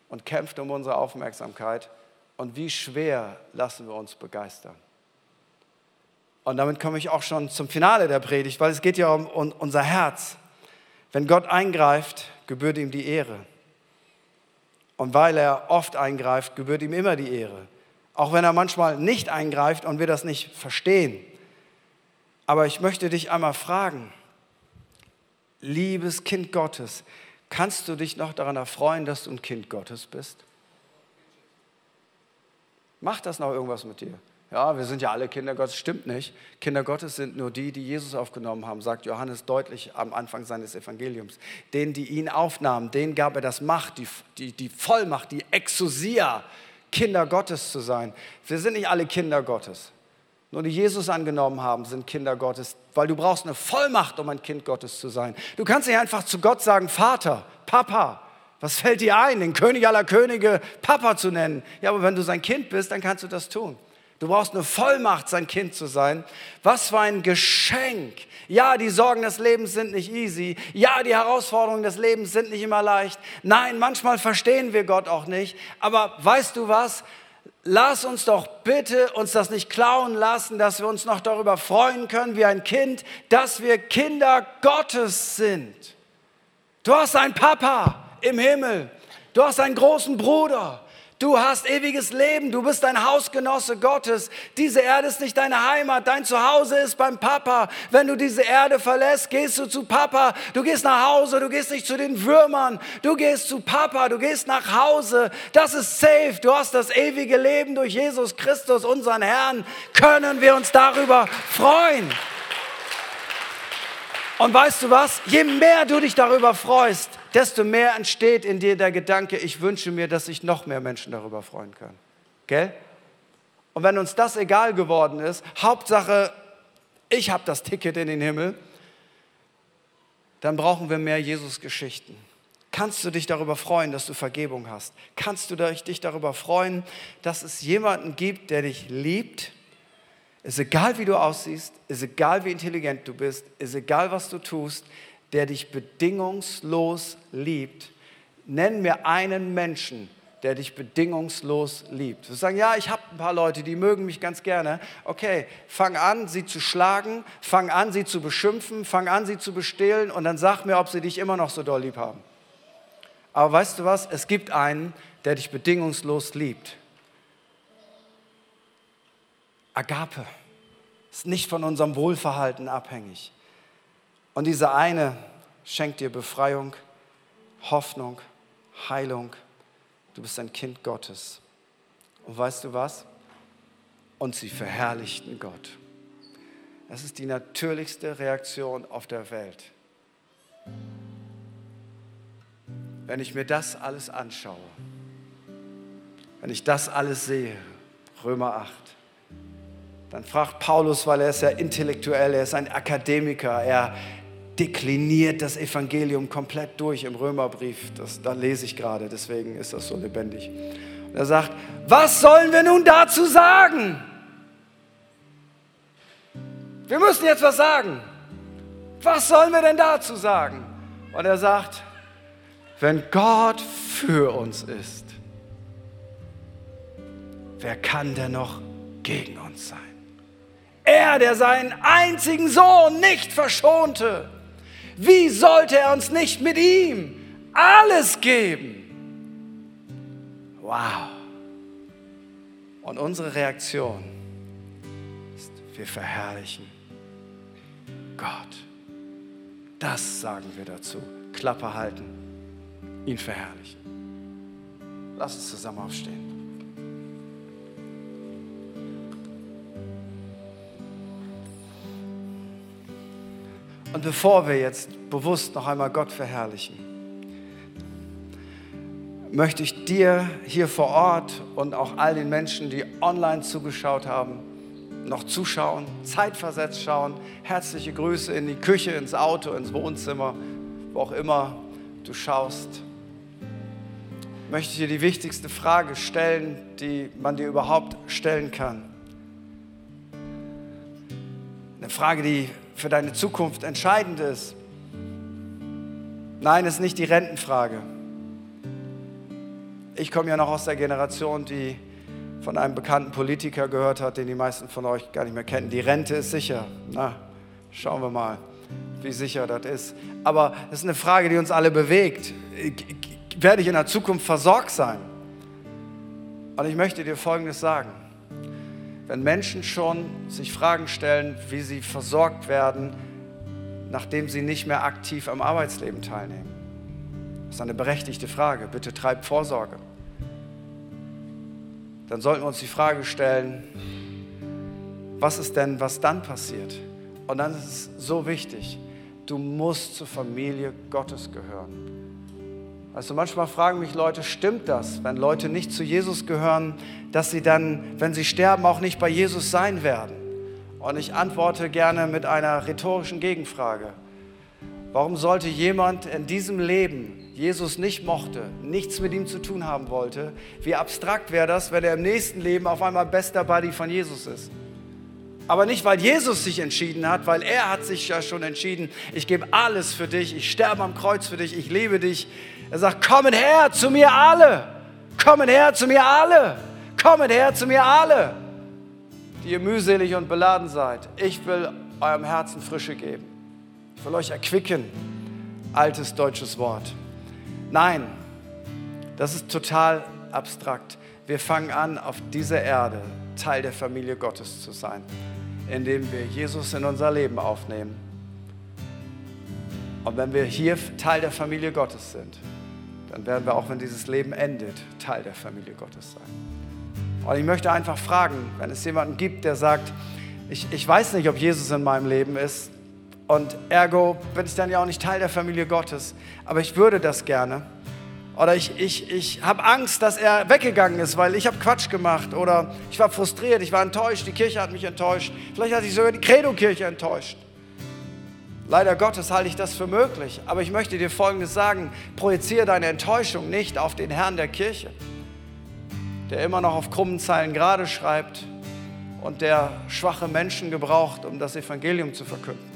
und 0.09 0.27
kämpft 0.27 0.59
um 0.59 0.69
unsere 0.73 0.97
Aufmerksamkeit. 0.97 1.91
Und 2.37 2.57
wie 2.57 2.69
schwer 2.69 3.37
lassen 3.53 3.87
wir 3.87 3.95
uns 3.95 4.17
begeistern. 4.17 4.75
Und 6.43 6.57
damit 6.57 6.81
komme 6.81 6.99
ich 6.99 7.09
auch 7.09 7.23
schon 7.23 7.49
zum 7.51 7.69
Finale 7.69 8.09
der 8.09 8.19
Predigt, 8.19 8.59
weil 8.59 8.73
es 8.73 8.81
geht 8.81 8.99
ja 8.99 9.15
um, 9.15 9.53
unser 9.53 9.85
Herz. 9.85 10.35
Wenn 11.13 11.29
Gott 11.29 11.47
eingreift, 11.47 12.33
gebührt 12.49 12.79
ihm 12.79 12.91
die 12.91 13.07
Ehre. 13.07 13.39
Und 14.97 15.15
weil 15.15 15.37
er 15.39 15.71
oft 15.71 15.95
eingreift, 15.95 16.57
gebührt 16.57 16.83
ihm 16.83 16.95
immer 16.95 17.15
die 17.15 17.33
Ehre. 17.33 17.69
Auch 18.13 18.33
wenn 18.33 18.43
er 18.43 18.53
manchmal 18.53 18.97
nicht 18.97 19.29
eingreift 19.29 19.85
und 19.85 20.01
wir 20.01 20.09
das 20.09 20.25
nicht 20.25 20.53
verstehen. 20.57 21.25
Aber 22.51 22.67
ich 22.67 22.81
möchte 22.81 23.11
dich 23.11 23.31
einmal 23.31 23.55
fragen, 23.55 24.13
liebes 25.61 26.25
Kind 26.25 26.51
Gottes, 26.51 27.05
kannst 27.49 27.87
du 27.87 27.95
dich 27.95 28.17
noch 28.17 28.33
daran 28.33 28.57
erfreuen, 28.57 29.05
dass 29.05 29.23
du 29.23 29.31
ein 29.31 29.41
Kind 29.41 29.71
Gottes 29.71 30.07
bist? 30.07 30.37
Macht 33.01 33.27
das 33.27 33.39
noch 33.39 33.53
irgendwas 33.53 33.85
mit 33.85 34.01
dir? 34.01 34.15
Ja, 34.51 34.77
wir 34.77 34.85
sind 34.85 35.01
ja 35.01 35.13
alle 35.13 35.29
Kinder 35.29 35.55
Gottes, 35.55 35.77
stimmt 35.77 36.09
nicht. 36.09 36.35
Kinder 36.61 36.83
Gottes 36.83 37.15
sind 37.15 37.37
nur 37.37 37.53
die, 37.53 37.71
die 37.71 37.87
Jesus 37.87 38.17
aufgenommen 38.17 38.67
haben, 38.67 38.83
sagt 38.83 39.07
Johannes 39.07 39.45
deutlich 39.45 39.95
am 39.95 40.13
Anfang 40.13 40.45
seines 40.45 40.75
Evangeliums. 40.75 41.39
Denen, 41.73 41.93
die 41.93 42.07
ihn 42.07 42.29
aufnahmen, 42.29 42.91
denen 42.91 43.15
gab 43.15 43.37
er 43.37 43.43
das 43.43 43.61
Macht, 43.61 43.99
die, 43.99 44.09
die, 44.39 44.51
die 44.51 44.71
Vollmacht, 44.71 45.31
die 45.31 45.45
Exousia, 45.53 46.43
Kinder 46.91 47.27
Gottes 47.27 47.71
zu 47.71 47.79
sein. 47.79 48.13
Wir 48.45 48.59
sind 48.59 48.73
nicht 48.73 48.89
alle 48.89 49.07
Kinder 49.07 49.41
Gottes. 49.41 49.93
Nur 50.53 50.65
die 50.65 50.71
Jesus 50.71 51.09
angenommen 51.09 51.63
haben, 51.63 51.85
sind 51.85 52.07
Kinder 52.07 52.35
Gottes, 52.35 52.77
weil 52.95 53.07
du 53.07 53.15
brauchst 53.15 53.45
eine 53.45 53.55
Vollmacht, 53.55 54.19
um 54.19 54.29
ein 54.29 54.43
Kind 54.43 54.65
Gottes 54.65 54.99
zu 54.99 55.09
sein. 55.09 55.37
Du 55.57 55.65
kannst 55.65 55.87
nicht 55.87 55.99
einfach 55.99 56.25
zu 56.25 56.41
Gott 56.41 56.61
sagen, 56.61 56.89
Vater, 56.89 57.45
Papa. 57.67 58.23
Was 58.59 58.81
fällt 58.81 59.01
dir 59.01 59.17
ein, 59.17 59.41
den 59.41 59.55
König 59.55 59.87
aller 59.87 60.05
Könige 60.05 60.61
Papa 60.83 61.17
zu 61.17 61.31
nennen? 61.31 61.63
Ja, 61.81 61.91
aber 61.91 62.03
wenn 62.03 62.15
du 62.15 62.23
sein 62.23 62.43
Kind 62.43 62.69
bist, 62.69 62.91
dann 62.91 63.01
kannst 63.01 63.23
du 63.23 63.29
das 63.29 63.49
tun. 63.49 63.79
Du 64.19 64.29
brauchst 64.29 64.53
eine 64.53 64.65
Vollmacht, 64.65 65.31
sein 65.31 65.47
Kind 65.47 65.75
zu 65.75 65.87
sein. 65.87 66.25
Was 66.63 66.91
für 66.91 67.01
ein 67.01 67.23
Geschenk. 67.23 68.13
Ja, 68.49 68.77
die 68.77 68.91
Sorgen 68.91 69.23
des 69.23 69.39
Lebens 69.39 69.73
sind 69.73 69.93
nicht 69.93 70.13
easy. 70.13 70.57
Ja, 70.75 71.03
die 71.03 71.15
Herausforderungen 71.15 71.83
des 71.83 71.97
Lebens 71.97 72.33
sind 72.33 72.51
nicht 72.51 72.61
immer 72.61 72.83
leicht. 72.83 73.19
Nein, 73.43 73.79
manchmal 73.79 74.19
verstehen 74.19 74.75
wir 74.75 74.85
Gott 74.85 75.09
auch 75.09 75.27
nicht. 75.27 75.57
Aber 75.79 76.13
weißt 76.19 76.55
du 76.55 76.69
was? 76.69 77.03
Lass 77.65 78.05
uns 78.05 78.25
doch 78.25 78.47
bitte 78.65 79.13
uns 79.13 79.33
das 79.33 79.51
nicht 79.51 79.71
klauen 79.71 80.15
lassen, 80.15 80.59
dass 80.59 80.81
wir 80.81 80.89
uns 80.89 81.05
noch 81.05 81.21
darüber 81.21 81.57
freuen 81.57 82.09
können, 82.09 82.37
wie 82.37 82.45
ein 82.45 82.65
Kind, 82.65 83.05
dass 83.29 83.63
wir 83.63 83.79
Kinder 83.79 84.47
Gottes 84.63 85.37
sind. 85.37 85.75
Du 86.83 86.95
hast 86.95 87.17
einen 87.17 87.35
Papa 87.35 87.97
im 88.21 88.39
Himmel. 88.39 88.91
Du 89.33 89.43
hast 89.43 89.61
einen 89.61 89.75
großen 89.75 90.17
Bruder. 90.17 90.81
Du 91.21 91.39
hast 91.39 91.69
ewiges 91.69 92.15
Leben, 92.15 92.51
du 92.51 92.63
bist 92.63 92.83
ein 92.83 93.05
Hausgenosse 93.05 93.77
Gottes. 93.77 94.31
Diese 94.57 94.81
Erde 94.81 95.09
ist 95.09 95.21
nicht 95.21 95.37
deine 95.37 95.69
Heimat, 95.69 96.07
dein 96.09 96.25
Zuhause 96.25 96.79
ist 96.79 96.97
beim 96.97 97.19
Papa. 97.19 97.69
Wenn 97.91 98.07
du 98.07 98.17
diese 98.17 98.41
Erde 98.41 98.81
verlässt, 98.81 99.29
gehst 99.29 99.59
du 99.59 99.67
zu 99.67 99.85
Papa. 99.85 100.33
Du 100.55 100.63
gehst 100.63 100.83
nach 100.83 101.07
Hause, 101.09 101.39
du 101.39 101.51
gehst 101.51 101.73
nicht 101.73 101.87
zu 101.87 101.99
den 101.99 102.25
Würmern, 102.25 102.81
du 103.03 103.17
gehst 103.17 103.49
zu 103.51 103.61
Papa, 103.61 104.09
du 104.09 104.19
gehst 104.19 104.47
nach 104.47 104.75
Hause. 104.75 105.31
Das 105.53 105.75
ist 105.75 106.01
safe, 106.01 106.39
du 106.41 106.55
hast 106.55 106.73
das 106.73 106.89
ewige 106.89 107.37
Leben 107.37 107.75
durch 107.75 107.93
Jesus 107.93 108.35
Christus, 108.35 108.87
unseren 108.87 109.21
Herrn. 109.21 109.67
Können 109.93 110.41
wir 110.41 110.57
uns 110.57 110.73
darüber 110.73 111.27
freuen? 111.51 112.11
Und 114.41 114.55
weißt 114.55 114.85
du 114.85 114.89
was? 114.89 115.21
Je 115.27 115.45
mehr 115.45 115.85
du 115.85 116.01
dich 116.01 116.15
darüber 116.15 116.55
freust, 116.55 117.11
desto 117.35 117.63
mehr 117.63 117.95
entsteht 117.95 118.47
in 118.47 118.59
dir 118.59 118.75
der 118.75 118.91
Gedanke, 118.91 119.37
ich 119.37 119.61
wünsche 119.61 119.91
mir, 119.91 120.09
dass 120.09 120.25
sich 120.25 120.43
noch 120.43 120.65
mehr 120.65 120.81
Menschen 120.81 121.13
darüber 121.13 121.43
freuen 121.43 121.75
können. 121.75 121.99
Gell? 122.47 122.73
Und 123.75 123.83
wenn 123.83 123.99
uns 123.99 124.15
das 124.15 124.39
egal 124.39 124.73
geworden 124.73 125.21
ist, 125.21 125.45
Hauptsache, 125.59 126.33
ich 127.11 127.29
habe 127.29 127.43
das 127.45 127.63
Ticket 127.63 127.99
in 127.99 128.07
den 128.07 128.23
Himmel, 128.23 128.55
dann 130.41 130.57
brauchen 130.57 130.89
wir 130.89 130.97
mehr 130.97 131.21
Jesus-Geschichten. 131.21 132.17
Kannst 132.73 133.05
du 133.05 133.11
dich 133.11 133.27
darüber 133.27 133.57
freuen, 133.57 133.93
dass 133.93 134.07
du 134.07 134.15
Vergebung 134.15 134.71
hast? 134.71 134.95
Kannst 135.17 135.51
du 135.51 135.57
dich 135.57 136.01
darüber 136.01 136.33
freuen, 136.33 136.83
dass 137.21 137.43
es 137.43 137.61
jemanden 137.61 138.17
gibt, 138.17 138.51
der 138.51 138.63
dich 138.63 138.89
liebt? 138.89 139.53
Ist 140.43 140.59
egal, 140.59 140.97
wie 140.99 141.05
du 141.05 141.17
aussiehst, 141.17 141.75
ist 141.89 142.03
egal, 142.03 142.45
wie 142.45 142.53
intelligent 142.53 143.07
du 143.07 143.13
bist, 143.15 143.45
ist 143.59 143.75
egal, 143.75 144.11
was 144.11 144.29
du 144.31 144.39
tust, 144.39 144.87
der 145.33 145.47
dich 145.47 145.71
bedingungslos 145.71 147.19
liebt. 147.31 147.91
Nenn 148.47 148.81
mir 148.81 149.07
einen 149.07 149.53
Menschen, 149.53 150.09
der 150.43 150.55
dich 150.55 150.75
bedingungslos 150.75 151.85
liebt. 151.91 152.29
Du 152.29 152.35
sagen, 152.35 152.57
ja, 152.57 152.75
ich 152.77 152.89
habe 152.89 153.03
ein 153.13 153.19
paar 153.19 153.35
Leute, 153.35 153.63
die 153.63 153.77
mögen 153.77 154.07
mich 154.07 154.19
ganz 154.19 154.43
gerne. 154.43 154.81
Okay, 155.05 155.47
fang 155.69 155.97
an, 155.97 156.27
sie 156.27 156.47
zu 156.47 156.59
schlagen, 156.59 157.25
fang 157.43 157.69
an, 157.69 157.93
sie 157.93 158.07
zu 158.07 158.23
beschimpfen, 158.23 158.87
fang 158.87 159.09
an, 159.09 159.27
sie 159.27 159.37
zu 159.37 159.53
bestehlen 159.53 160.11
und 160.11 160.25
dann 160.25 160.39
sag 160.39 160.65
mir, 160.65 160.79
ob 160.79 160.89
sie 160.89 161.03
dich 161.03 161.19
immer 161.19 161.37
noch 161.37 161.51
so 161.51 161.63
doll 161.63 161.83
lieb 161.83 161.99
haben. 161.99 162.21
Aber 163.35 163.53
weißt 163.53 163.79
du 163.79 163.85
was? 163.85 164.07
Es 164.11 164.27
gibt 164.27 164.51
einen, 164.51 164.95
der 165.25 165.35
dich 165.35 165.51
bedingungslos 165.51 166.35
liebt. 166.35 166.77
Agape 169.81 170.27
ist 171.11 171.25
nicht 171.25 171.49
von 171.49 171.65
unserem 171.65 171.97
Wohlverhalten 171.97 172.69
abhängig. 172.69 173.33
Und 174.35 174.47
dieser 174.47 174.75
eine 174.75 175.17
schenkt 175.65 176.01
dir 176.01 176.11
Befreiung, 176.11 176.77
Hoffnung, 177.63 178.21
Heilung. 178.91 179.35
Du 180.13 180.21
bist 180.21 180.39
ein 180.39 180.53
Kind 180.53 180.85
Gottes. 180.85 181.41
Und 182.27 182.37
weißt 182.37 182.65
du 182.65 182.75
was? 182.75 183.07
Und 184.19 184.37
sie 184.37 184.51
verherrlichten 184.51 185.41
Gott. 185.41 185.79
Das 186.91 187.03
ist 187.03 187.19
die 187.19 187.25
natürlichste 187.25 188.19
Reaktion 188.19 188.85
auf 188.85 189.07
der 189.07 189.31
Welt. 189.31 189.65
Wenn 193.07 193.19
ich 193.19 193.35
mir 193.35 193.47
das 193.47 193.77
alles 193.77 194.11
anschaue, 194.11 194.59
wenn 196.43 196.51
ich 196.51 196.65
das 196.65 196.91
alles 196.91 197.25
sehe, 197.25 197.57
Römer 198.23 198.57
8, 198.57 199.00
dann 200.11 200.25
fragt 200.25 200.59
Paulus, 200.59 201.07
weil 201.07 201.21
er 201.21 201.31
ist 201.31 201.43
ja 201.43 201.51
intellektuell, 201.51 202.35
er 202.35 202.43
ist 202.43 202.55
ein 202.55 202.69
Akademiker, 202.69 203.63
er 203.63 203.95
dekliniert 204.59 205.41
das 205.41 205.57
Evangelium 205.57 206.29
komplett 206.29 206.81
durch 206.81 207.05
im 207.05 207.15
Römerbrief. 207.15 207.93
Das, 207.95 208.21
da 208.21 208.33
lese 208.33 208.65
ich 208.65 208.77
gerade, 208.77 209.09
deswegen 209.09 209.57
ist 209.57 209.73
das 209.73 209.87
so 209.87 209.97
lebendig. 209.97 210.51
Und 211.09 211.17
er 211.17 211.25
sagt, 211.25 211.53
was 211.87 212.21
sollen 212.21 212.53
wir 212.53 212.63
nun 212.63 212.85
dazu 212.85 213.25
sagen? 213.25 214.03
Wir 216.87 216.99
müssen 216.99 217.25
jetzt 217.25 217.43
was 217.43 217.57
sagen. 217.57 218.01
Was 219.03 219.29
sollen 219.29 219.53
wir 219.53 219.63
denn 219.63 219.77
dazu 219.77 220.17
sagen? 220.17 220.65
Und 221.13 221.25
er 221.25 221.39
sagt, 221.39 221.83
wenn 222.81 223.03
Gott 223.11 223.61
für 223.61 224.33
uns 224.37 224.65
ist, 224.65 225.07
wer 227.61 227.77
kann 227.77 228.15
denn 228.15 228.33
noch 228.33 228.61
gegen 229.03 229.39
uns 229.39 229.69
sein? 229.69 229.90
Er, 230.85 231.19
der 231.19 231.35
seinen 231.35 231.73
einzigen 231.83 232.49
Sohn 232.49 233.01
nicht 233.01 233.33
verschonte, 233.33 234.29
wie 234.97 235.29
sollte 235.29 235.79
er 235.79 235.93
uns 235.93 236.11
nicht 236.11 236.41
mit 236.41 236.59
ihm 236.59 237.15
alles 237.53 238.21
geben? 238.21 238.77
Wow. 240.61 241.09
Und 242.83 242.99
unsere 242.99 243.35
Reaktion 243.35 244.05
ist, 245.37 245.53
wir 245.75 245.87
verherrlichen 245.87 246.67
Gott. 248.17 248.57
Das 249.79 250.21
sagen 250.21 250.45
wir 250.57 250.65
dazu. 250.65 250.99
Klappe 251.33 251.73
halten, 251.73 252.05
ihn 253.07 253.17
verherrlichen. 253.17 253.81
Lass 255.17 255.35
uns 255.35 255.51
zusammen 255.51 255.79
aufstehen. 255.79 256.40
Und 263.93 264.03
bevor 264.03 264.47
wir 264.47 264.57
jetzt 264.57 264.89
bewusst 265.11 265.55
noch 265.55 265.67
einmal 265.67 265.91
Gott 265.91 266.13
verherrlichen, 266.13 266.77
möchte 269.33 269.65
ich 269.65 269.85
dir 269.85 270.29
hier 270.45 270.69
vor 270.69 270.89
Ort 270.89 271.43
und 271.57 271.75
auch 271.75 271.97
all 271.97 272.15
den 272.15 272.29
Menschen, 272.29 272.71
die 272.71 272.85
online 273.01 273.43
zugeschaut 273.43 274.07
haben, 274.07 274.39
noch 275.07 275.25
zuschauen, 275.25 275.87
zeitversetzt 276.05 276.83
schauen, 276.83 277.15
herzliche 277.43 277.93
Grüße 277.93 278.33
in 278.33 278.47
die 278.47 278.55
Küche, 278.55 278.93
ins 278.93 279.15
Auto, 279.15 279.53
ins 279.55 279.73
Wohnzimmer, 279.73 280.35
wo 280.93 281.01
auch 281.01 281.13
immer 281.13 281.57
du 282.05 282.15
schaust. 282.15 282.83
Möchte 284.53 284.73
ich 284.73 284.79
dir 284.79 284.89
die 284.89 285.01
wichtigste 285.01 285.49
Frage 285.49 285.97
stellen, 285.97 286.57
die 286.79 287.11
man 287.21 287.37
dir 287.37 287.49
überhaupt 287.49 287.97
stellen 288.09 288.53
kann. 288.53 288.85
Eine 291.81 291.91
Frage, 291.91 292.23
die 292.23 292.49
für 292.81 292.89
deine 292.89 293.13
Zukunft 293.13 293.63
entscheidend 293.63 294.21
ist. 294.21 294.55
Nein, 296.41 296.67
es 296.67 296.75
ist 296.75 296.81
nicht 296.81 296.99
die 296.99 297.05
Rentenfrage. 297.05 297.79
Ich 299.95 300.11
komme 300.11 300.31
ja 300.31 300.37
noch 300.37 300.49
aus 300.49 300.65
der 300.65 300.77
Generation, 300.77 301.45
die 301.45 301.77
von 302.41 302.57
einem 302.57 302.75
bekannten 302.75 303.13
Politiker 303.13 303.69
gehört 303.69 304.01
hat, 304.01 304.17
den 304.17 304.27
die 304.27 304.35
meisten 304.35 304.69
von 304.69 304.87
euch 304.87 305.13
gar 305.13 305.25
nicht 305.25 305.35
mehr 305.35 305.45
kennen. 305.45 305.69
Die 305.69 305.81
Rente 305.81 306.17
ist 306.17 306.31
sicher. 306.31 306.67
Na, 306.91 307.15
schauen 307.71 308.01
wir 308.01 308.09
mal, 308.09 308.39
wie 309.03 309.13
sicher 309.13 309.47
das 309.47 309.67
ist. 309.67 309.95
Aber 310.25 310.55
es 310.71 310.79
ist 310.79 310.85
eine 310.85 310.95
Frage, 310.95 311.29
die 311.29 311.37
uns 311.37 311.51
alle 311.51 311.71
bewegt. 311.71 312.33
Werde 313.39 313.61
ich 313.61 313.69
in 313.69 313.75
der 313.75 313.87
Zukunft 313.87 314.25
versorgt 314.25 314.71
sein? 314.71 314.99
Und 316.57 316.67
ich 316.67 316.75
möchte 316.75 317.05
dir 317.05 317.17
Folgendes 317.17 317.61
sagen 317.61 317.91
wenn 319.11 319.25
Menschen 319.25 319.65
schon 319.65 320.05
sich 320.29 320.53
Fragen 320.53 320.87
stellen, 320.87 321.35
wie 321.49 321.63
sie 321.63 321.83
versorgt 321.83 322.47
werden, 322.47 322.95
nachdem 323.91 324.29
sie 324.29 324.41
nicht 324.41 324.69
mehr 324.69 324.85
aktiv 324.85 325.27
am 325.27 325.43
Arbeitsleben 325.43 326.01
teilnehmen. 326.01 326.49
Das 327.47 327.57
ist 327.57 327.61
eine 327.61 327.75
berechtigte 327.75 328.29
Frage. 328.29 328.69
Bitte 328.69 328.95
treibt 328.95 329.25
Vorsorge. 329.25 329.75
Dann 332.09 332.21
sollten 332.21 332.43
wir 332.43 332.47
uns 332.47 332.61
die 332.61 332.69
Frage 332.69 333.03
stellen, 333.03 333.65
was 335.19 335.41
ist 335.41 335.57
denn, 335.57 335.81
was 335.81 335.99
dann 335.99 336.23
passiert? 336.23 336.73
Und 337.27 337.39
dann 337.39 337.51
ist 337.51 337.65
es 337.65 337.91
so 338.07 338.29
wichtig, 338.29 338.79
du 339.27 339.39
musst 339.39 339.97
zur 339.97 340.07
Familie 340.07 340.73
Gottes 340.89 341.33
gehören. 341.33 342.00
Also 342.93 343.15
manchmal 343.15 343.47
fragen 343.47 343.79
mich 343.79 343.95
Leute, 343.95 344.25
stimmt 344.25 344.69
das, 344.69 345.05
wenn 345.05 345.17
Leute 345.17 345.49
nicht 345.49 345.73
zu 345.73 345.85
Jesus 345.85 346.27
gehören, 346.27 346.75
dass 347.13 347.31
sie 347.31 347.41
dann, 347.41 347.85
wenn 347.99 348.15
sie 348.15 348.25
sterben, 348.25 348.67
auch 348.67 348.81
nicht 348.81 348.99
bei 348.99 349.09
Jesus 349.09 349.51
sein 349.51 349.85
werden? 349.85 350.17
Und 350.81 350.97
ich 350.97 351.15
antworte 351.15 351.71
gerne 351.71 352.09
mit 352.09 352.27
einer 352.27 352.67
rhetorischen 352.67 353.21
Gegenfrage. 353.21 353.93
Warum 354.93 355.17
sollte 355.17 355.47
jemand 355.47 356.07
in 356.07 356.27
diesem 356.27 356.59
Leben 356.59 357.31
Jesus 357.35 357.79
nicht 357.79 358.05
mochte, 358.05 358.43
nichts 358.61 359.01
mit 359.01 359.13
ihm 359.13 359.27
zu 359.29 359.39
tun 359.39 359.65
haben 359.65 359.89
wollte, 359.89 360.33
wie 360.63 360.75
abstrakt 360.75 361.31
wäre 361.31 361.47
das, 361.47 361.71
wenn 361.71 361.85
er 361.85 361.95
im 361.95 362.03
nächsten 362.03 362.41
Leben 362.41 362.67
auf 362.67 362.83
einmal 362.83 363.07
bester 363.07 363.45
Buddy 363.45 363.71
von 363.71 363.89
Jesus 363.89 364.27
ist? 364.27 364.51
Aber 365.47 365.65
nicht, 365.65 365.85
weil 365.85 366.01
Jesus 366.01 366.45
sich 366.45 366.59
entschieden 366.59 367.09
hat, 367.09 367.27
weil 367.27 367.43
er 367.43 367.71
hat 367.71 367.85
sich 367.85 368.09
ja 368.09 368.21
schon 368.21 368.43
entschieden, 368.43 368.89
ich 369.13 369.27
gebe 369.27 369.49
alles 369.53 369.95
für 369.95 370.09
dich, 370.09 370.35
ich 370.35 370.51
sterbe 370.51 370.83
am 370.83 370.95
Kreuz 370.95 371.29
für 371.29 371.37
dich, 371.37 371.57
ich 371.57 371.71
liebe 371.71 372.01
dich, 372.01 372.27
er 372.71 372.79
sagt, 372.79 373.07
kommen 373.07 373.33
her 373.33 373.71
zu 373.73 373.91
mir 373.91 374.13
alle. 374.13 374.65
Kommen 375.23 375.49
her 375.49 375.75
zu 375.75 375.87
mir 375.87 376.05
alle. 376.05 376.57
Kommen 377.03 377.31
her 377.31 377.55
zu 377.55 377.67
mir 377.67 377.83
alle, 377.83 378.35
die 379.43 379.53
ihr 379.53 379.59
mühselig 379.59 380.15
und 380.15 380.29
beladen 380.29 380.69
seid. 380.69 381.09
Ich 381.17 381.45
will 381.47 381.71
eurem 382.01 382.25
Herzen 382.25 382.61
Frische 382.61 382.95
geben. 382.95 383.25
Ich 383.97 384.05
will 384.05 384.15
euch 384.15 384.31
erquicken. 384.31 384.85
Altes 385.73 386.15
deutsches 386.15 386.59
Wort. 386.59 386.93
Nein, 387.71 388.07
das 389.17 389.35
ist 389.35 389.51
total 389.51 390.05
abstrakt. 390.31 390.99
wir 391.27 391.39
fangen 391.39 391.71
an, 391.71 391.97
auf 391.97 392.17
dieser 392.33 392.63
Erde 392.63 393.01
Teil 393.37 393.63
der 393.63 393.73
Familie 393.73 394.17
Gottes 394.17 394.63
zu 394.63 394.73
sein, 394.73 395.03
indem 395.69 396.11
wir 396.13 396.25
Jesus 396.27 396.75
in 396.75 396.85
unser 396.85 397.11
Leben 397.11 397.39
aufnehmen. 397.39 397.95
Und 400.05 400.17
wenn 400.17 400.33
wir 400.33 400.45
hier 400.45 400.77
Teil 400.97 401.21
der 401.21 401.31
Familie 401.31 401.73
Gottes 401.73 402.13
sind, 402.13 402.39
dann 403.11 403.27
werden 403.27 403.45
wir 403.45 403.55
auch, 403.55 403.69
wenn 403.69 403.79
dieses 403.79 404.07
Leben 404.07 404.33
endet, 404.33 404.75
Teil 404.99 405.23
der 405.23 405.35
Familie 405.35 405.75
Gottes 405.75 406.13
sein. 406.13 407.29
Und 407.29 407.37
ich 407.37 407.45
möchte 407.45 407.71
einfach 407.71 407.99
fragen, 407.99 408.37
wenn 408.59 408.71
es 408.71 408.85
jemanden 408.85 409.17
gibt, 409.17 409.45
der 409.45 409.57
sagt, 409.57 409.93
ich, 410.49 410.67
ich 410.71 410.87
weiß 410.87 411.13
nicht, 411.15 411.29
ob 411.29 411.37
Jesus 411.37 411.71
in 411.71 411.83
meinem 411.83 412.09
Leben 412.09 412.37
ist 412.37 412.71
und 413.27 413.57
ergo 413.69 414.17
bin 414.35 414.47
ich 414.47 414.55
dann 414.55 414.71
ja 414.71 414.83
auch 414.83 414.87
nicht 414.87 415.03
Teil 415.03 415.21
der 415.21 415.29
Familie 415.29 415.67
Gottes, 415.67 416.15
aber 416.45 416.61
ich 416.61 416.77
würde 416.77 416.99
das 416.99 417.25
gerne. 417.25 417.63
Oder 418.37 418.57
ich, 418.57 418.73
ich, 418.81 419.11
ich 419.11 419.43
habe 419.43 419.63
Angst, 419.63 420.01
dass 420.01 420.17
er 420.17 420.49
weggegangen 420.49 420.99
ist, 420.99 421.17
weil 421.17 421.35
ich 421.35 421.47
habe 421.47 421.59
Quatsch 421.59 421.91
gemacht. 421.91 422.33
Oder 422.33 422.75
ich 422.91 422.99
war 422.99 423.11
frustriert, 423.11 423.61
ich 423.61 423.71
war 423.71 423.83
enttäuscht, 423.83 424.27
die 424.27 424.33
Kirche 424.33 424.63
hat 424.63 424.73
mich 424.73 424.85
enttäuscht. 424.85 425.31
Vielleicht 425.55 425.75
hat 425.75 425.83
sich 425.83 425.95
sogar 425.95 426.11
die 426.11 426.21
Credo-Kirche 426.21 426.87
enttäuscht. 426.87 427.37
Leider 428.71 428.95
Gottes 428.95 429.33
halte 429.33 429.49
ich 429.49 429.57
das 429.57 429.75
für 429.75 429.89
möglich. 429.89 430.41
Aber 430.47 430.63
ich 430.63 430.71
möchte 430.71 430.97
dir 430.97 431.11
Folgendes 431.11 431.53
sagen. 431.53 431.91
Projiziere 432.15 432.67
deine 432.67 432.87
Enttäuschung 432.87 433.51
nicht 433.51 433.79
auf 433.79 433.97
den 433.97 434.11
Herrn 434.11 434.37
der 434.37 434.47
Kirche, 434.47 434.91
der 436.31 436.45
immer 436.45 436.61
noch 436.61 436.77
auf 436.77 436.89
krummen 436.89 437.19
Zeilen 437.19 437.53
gerade 437.53 437.89
schreibt 437.89 438.45
und 439.23 439.41
der 439.41 439.73
schwache 439.89 440.29
Menschen 440.29 440.71
gebraucht, 440.71 441.25
um 441.25 441.41
das 441.41 441.57
Evangelium 441.57 442.15
zu 442.15 442.25
verkünden. 442.25 442.71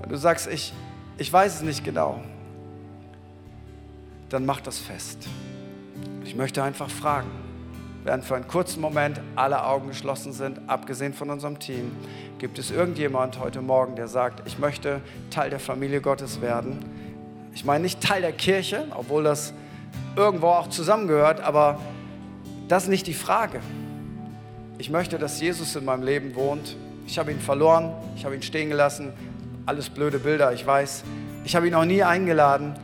Wenn 0.00 0.08
du 0.08 0.16
sagst, 0.16 0.46
ich, 0.46 0.72
ich 1.18 1.30
weiß 1.30 1.56
es 1.56 1.60
nicht 1.60 1.84
genau, 1.84 2.22
dann 4.30 4.46
mach 4.46 4.62
das 4.62 4.78
fest. 4.78 5.28
Ich 6.24 6.34
möchte 6.34 6.62
einfach 6.62 6.88
fragen, 6.88 7.30
während 8.04 8.24
für 8.24 8.36
einen 8.36 8.46
kurzen 8.46 8.80
Moment 8.80 9.20
alle 9.34 9.64
Augen 9.64 9.88
geschlossen 9.88 10.32
sind, 10.32 10.60
abgesehen 10.68 11.14
von 11.14 11.30
unserem 11.30 11.58
Team, 11.58 11.90
gibt 12.38 12.58
es 12.58 12.70
irgendjemand 12.70 13.40
heute 13.40 13.62
Morgen, 13.62 13.96
der 13.96 14.06
sagt, 14.06 14.46
ich 14.46 14.58
möchte 14.58 15.00
Teil 15.30 15.50
der 15.50 15.58
Familie 15.58 16.00
Gottes 16.00 16.40
werden? 16.40 16.84
Ich 17.54 17.64
meine 17.64 17.82
nicht 17.82 18.00
Teil 18.00 18.20
der 18.20 18.32
Kirche, 18.32 18.86
obwohl 18.90 19.24
das 19.24 19.54
irgendwo 20.16 20.48
auch 20.48 20.68
zusammengehört, 20.68 21.40
aber 21.40 21.78
das 22.68 22.84
ist 22.84 22.88
nicht 22.90 23.06
die 23.06 23.14
Frage. 23.14 23.60
Ich 24.78 24.90
möchte, 24.90 25.18
dass 25.18 25.40
Jesus 25.40 25.74
in 25.76 25.84
meinem 25.84 26.02
Leben 26.02 26.34
wohnt. 26.34 26.76
Ich 27.06 27.18
habe 27.18 27.30
ihn 27.30 27.40
verloren, 27.40 27.92
ich 28.16 28.24
habe 28.24 28.34
ihn 28.34 28.42
stehen 28.42 28.70
gelassen. 28.70 29.12
Alles 29.66 29.88
blöde 29.88 30.18
Bilder, 30.18 30.52
ich 30.52 30.66
weiß. 30.66 31.04
Ich 31.44 31.56
habe 31.56 31.68
ihn 31.68 31.74
auch 31.74 31.84
nie 31.84 32.02
eingeladen. 32.02 32.74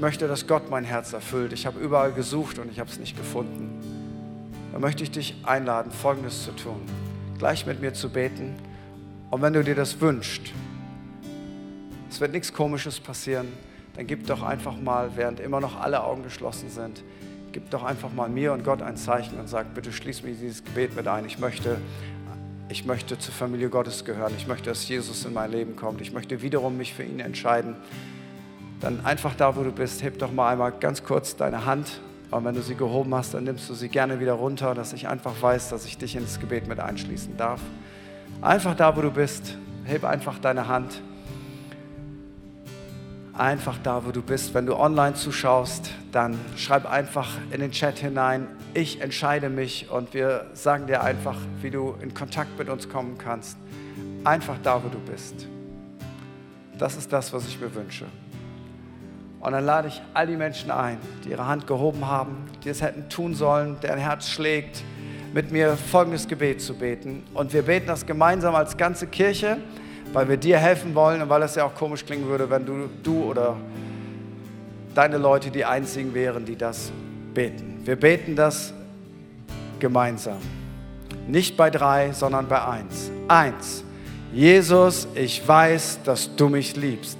Ich 0.00 0.02
möchte, 0.02 0.28
dass 0.28 0.46
Gott 0.46 0.70
mein 0.70 0.84
Herz 0.84 1.12
erfüllt. 1.12 1.52
Ich 1.52 1.66
habe 1.66 1.78
überall 1.78 2.12
gesucht 2.12 2.58
und 2.58 2.72
ich 2.72 2.80
habe 2.80 2.88
es 2.88 2.98
nicht 2.98 3.18
gefunden. 3.18 3.68
Da 4.72 4.78
möchte 4.78 5.02
ich 5.02 5.10
dich 5.10 5.36
einladen, 5.42 5.92
Folgendes 5.92 6.42
zu 6.42 6.52
tun. 6.52 6.80
Gleich 7.36 7.66
mit 7.66 7.82
mir 7.82 7.92
zu 7.92 8.08
beten. 8.08 8.54
Und 9.30 9.42
wenn 9.42 9.52
du 9.52 9.62
dir 9.62 9.74
das 9.74 10.00
wünschst, 10.00 10.54
es 12.08 12.18
wird 12.18 12.32
nichts 12.32 12.54
Komisches 12.54 12.98
passieren, 12.98 13.48
dann 13.94 14.06
gib 14.06 14.26
doch 14.26 14.42
einfach 14.42 14.80
mal, 14.80 15.10
während 15.16 15.38
immer 15.38 15.60
noch 15.60 15.78
alle 15.78 16.02
Augen 16.02 16.22
geschlossen 16.22 16.70
sind, 16.70 17.04
gib 17.52 17.68
doch 17.68 17.84
einfach 17.84 18.10
mal 18.10 18.30
mir 18.30 18.54
und 18.54 18.64
Gott 18.64 18.80
ein 18.80 18.96
Zeichen 18.96 19.38
und 19.38 19.50
sag, 19.50 19.74
bitte 19.74 19.92
schließ 19.92 20.22
mich 20.22 20.38
dieses 20.40 20.64
Gebet 20.64 20.96
mit 20.96 21.08
ein. 21.08 21.26
Ich 21.26 21.38
möchte, 21.38 21.76
ich 22.70 22.86
möchte 22.86 23.18
zur 23.18 23.34
Familie 23.34 23.68
Gottes 23.68 24.06
gehören. 24.06 24.32
Ich 24.38 24.46
möchte, 24.46 24.70
dass 24.70 24.88
Jesus 24.88 25.26
in 25.26 25.34
mein 25.34 25.50
Leben 25.50 25.76
kommt. 25.76 26.00
Ich 26.00 26.14
möchte 26.14 26.40
wiederum 26.40 26.78
mich 26.78 26.94
für 26.94 27.02
ihn 27.02 27.20
entscheiden 27.20 27.76
dann 28.80 29.04
einfach 29.04 29.34
da, 29.34 29.54
wo 29.56 29.62
du 29.62 29.72
bist, 29.72 30.02
heb 30.02 30.18
doch 30.18 30.32
mal 30.32 30.50
einmal 30.50 30.72
ganz 30.72 31.04
kurz 31.04 31.36
deine 31.36 31.66
Hand. 31.66 32.00
Und 32.30 32.44
wenn 32.44 32.54
du 32.54 32.62
sie 32.62 32.76
gehoben 32.76 33.14
hast, 33.14 33.34
dann 33.34 33.44
nimmst 33.44 33.68
du 33.68 33.74
sie 33.74 33.88
gerne 33.88 34.20
wieder 34.20 34.34
runter, 34.34 34.74
dass 34.74 34.92
ich 34.92 35.08
einfach 35.08 35.34
weiß, 35.40 35.68
dass 35.68 35.84
ich 35.84 35.98
dich 35.98 36.16
ins 36.16 36.40
Gebet 36.40 36.68
mit 36.68 36.80
einschließen 36.80 37.36
darf. 37.36 37.60
Einfach 38.40 38.74
da, 38.74 38.96
wo 38.96 39.02
du 39.02 39.10
bist, 39.10 39.56
heb 39.84 40.04
einfach 40.04 40.38
deine 40.38 40.68
Hand. 40.68 41.02
Einfach 43.34 43.78
da, 43.82 44.06
wo 44.06 44.12
du 44.12 44.22
bist. 44.22 44.54
Wenn 44.54 44.66
du 44.66 44.76
online 44.76 45.14
zuschaust, 45.14 45.90
dann 46.12 46.38
schreib 46.56 46.90
einfach 46.90 47.28
in 47.50 47.60
den 47.60 47.72
Chat 47.72 47.98
hinein, 47.98 48.46
ich 48.72 49.00
entscheide 49.00 49.50
mich 49.50 49.90
und 49.90 50.14
wir 50.14 50.46
sagen 50.54 50.86
dir 50.86 51.02
einfach, 51.02 51.36
wie 51.60 51.70
du 51.70 51.96
in 52.00 52.14
Kontakt 52.14 52.56
mit 52.58 52.68
uns 52.68 52.88
kommen 52.88 53.18
kannst. 53.18 53.58
Einfach 54.24 54.56
da, 54.62 54.82
wo 54.84 54.88
du 54.88 54.98
bist. 55.00 55.46
Das 56.78 56.96
ist 56.96 57.12
das, 57.12 57.32
was 57.32 57.46
ich 57.48 57.60
mir 57.60 57.74
wünsche. 57.74 58.06
Und 59.40 59.52
dann 59.52 59.64
lade 59.64 59.88
ich 59.88 60.02
all 60.12 60.26
die 60.26 60.36
Menschen 60.36 60.70
ein, 60.70 60.98
die 61.24 61.30
ihre 61.30 61.46
Hand 61.46 61.66
gehoben 61.66 62.06
haben, 62.06 62.44
die 62.62 62.68
es 62.68 62.82
hätten 62.82 63.08
tun 63.08 63.34
sollen, 63.34 63.76
deren 63.82 63.98
Herz 63.98 64.28
schlägt, 64.28 64.82
mit 65.32 65.50
mir 65.50 65.76
folgendes 65.76 66.28
Gebet 66.28 66.60
zu 66.60 66.74
beten. 66.74 67.22
Und 67.32 67.52
wir 67.52 67.62
beten 67.62 67.86
das 67.86 68.04
gemeinsam 68.04 68.54
als 68.54 68.76
ganze 68.76 69.06
Kirche, 69.06 69.56
weil 70.12 70.28
wir 70.28 70.36
dir 70.36 70.58
helfen 70.58 70.94
wollen 70.94 71.22
und 71.22 71.28
weil 71.28 71.42
es 71.42 71.54
ja 71.54 71.64
auch 71.64 71.74
komisch 71.74 72.04
klingen 72.04 72.26
würde, 72.26 72.50
wenn 72.50 72.66
du, 72.66 72.88
du 73.02 73.22
oder 73.22 73.56
deine 74.94 75.16
Leute 75.16 75.50
die 75.50 75.64
einzigen 75.64 76.12
wären, 76.12 76.44
die 76.44 76.56
das 76.56 76.92
beten. 77.32 77.80
Wir 77.84 77.96
beten 77.96 78.36
das 78.36 78.74
gemeinsam. 79.78 80.38
Nicht 81.26 81.56
bei 81.56 81.70
drei, 81.70 82.12
sondern 82.12 82.48
bei 82.48 82.62
eins. 82.62 83.10
Eins. 83.28 83.84
Jesus, 84.32 85.08
ich 85.14 85.46
weiß, 85.46 86.00
dass 86.04 86.34
du 86.36 86.48
mich 86.48 86.76
liebst. 86.76 87.19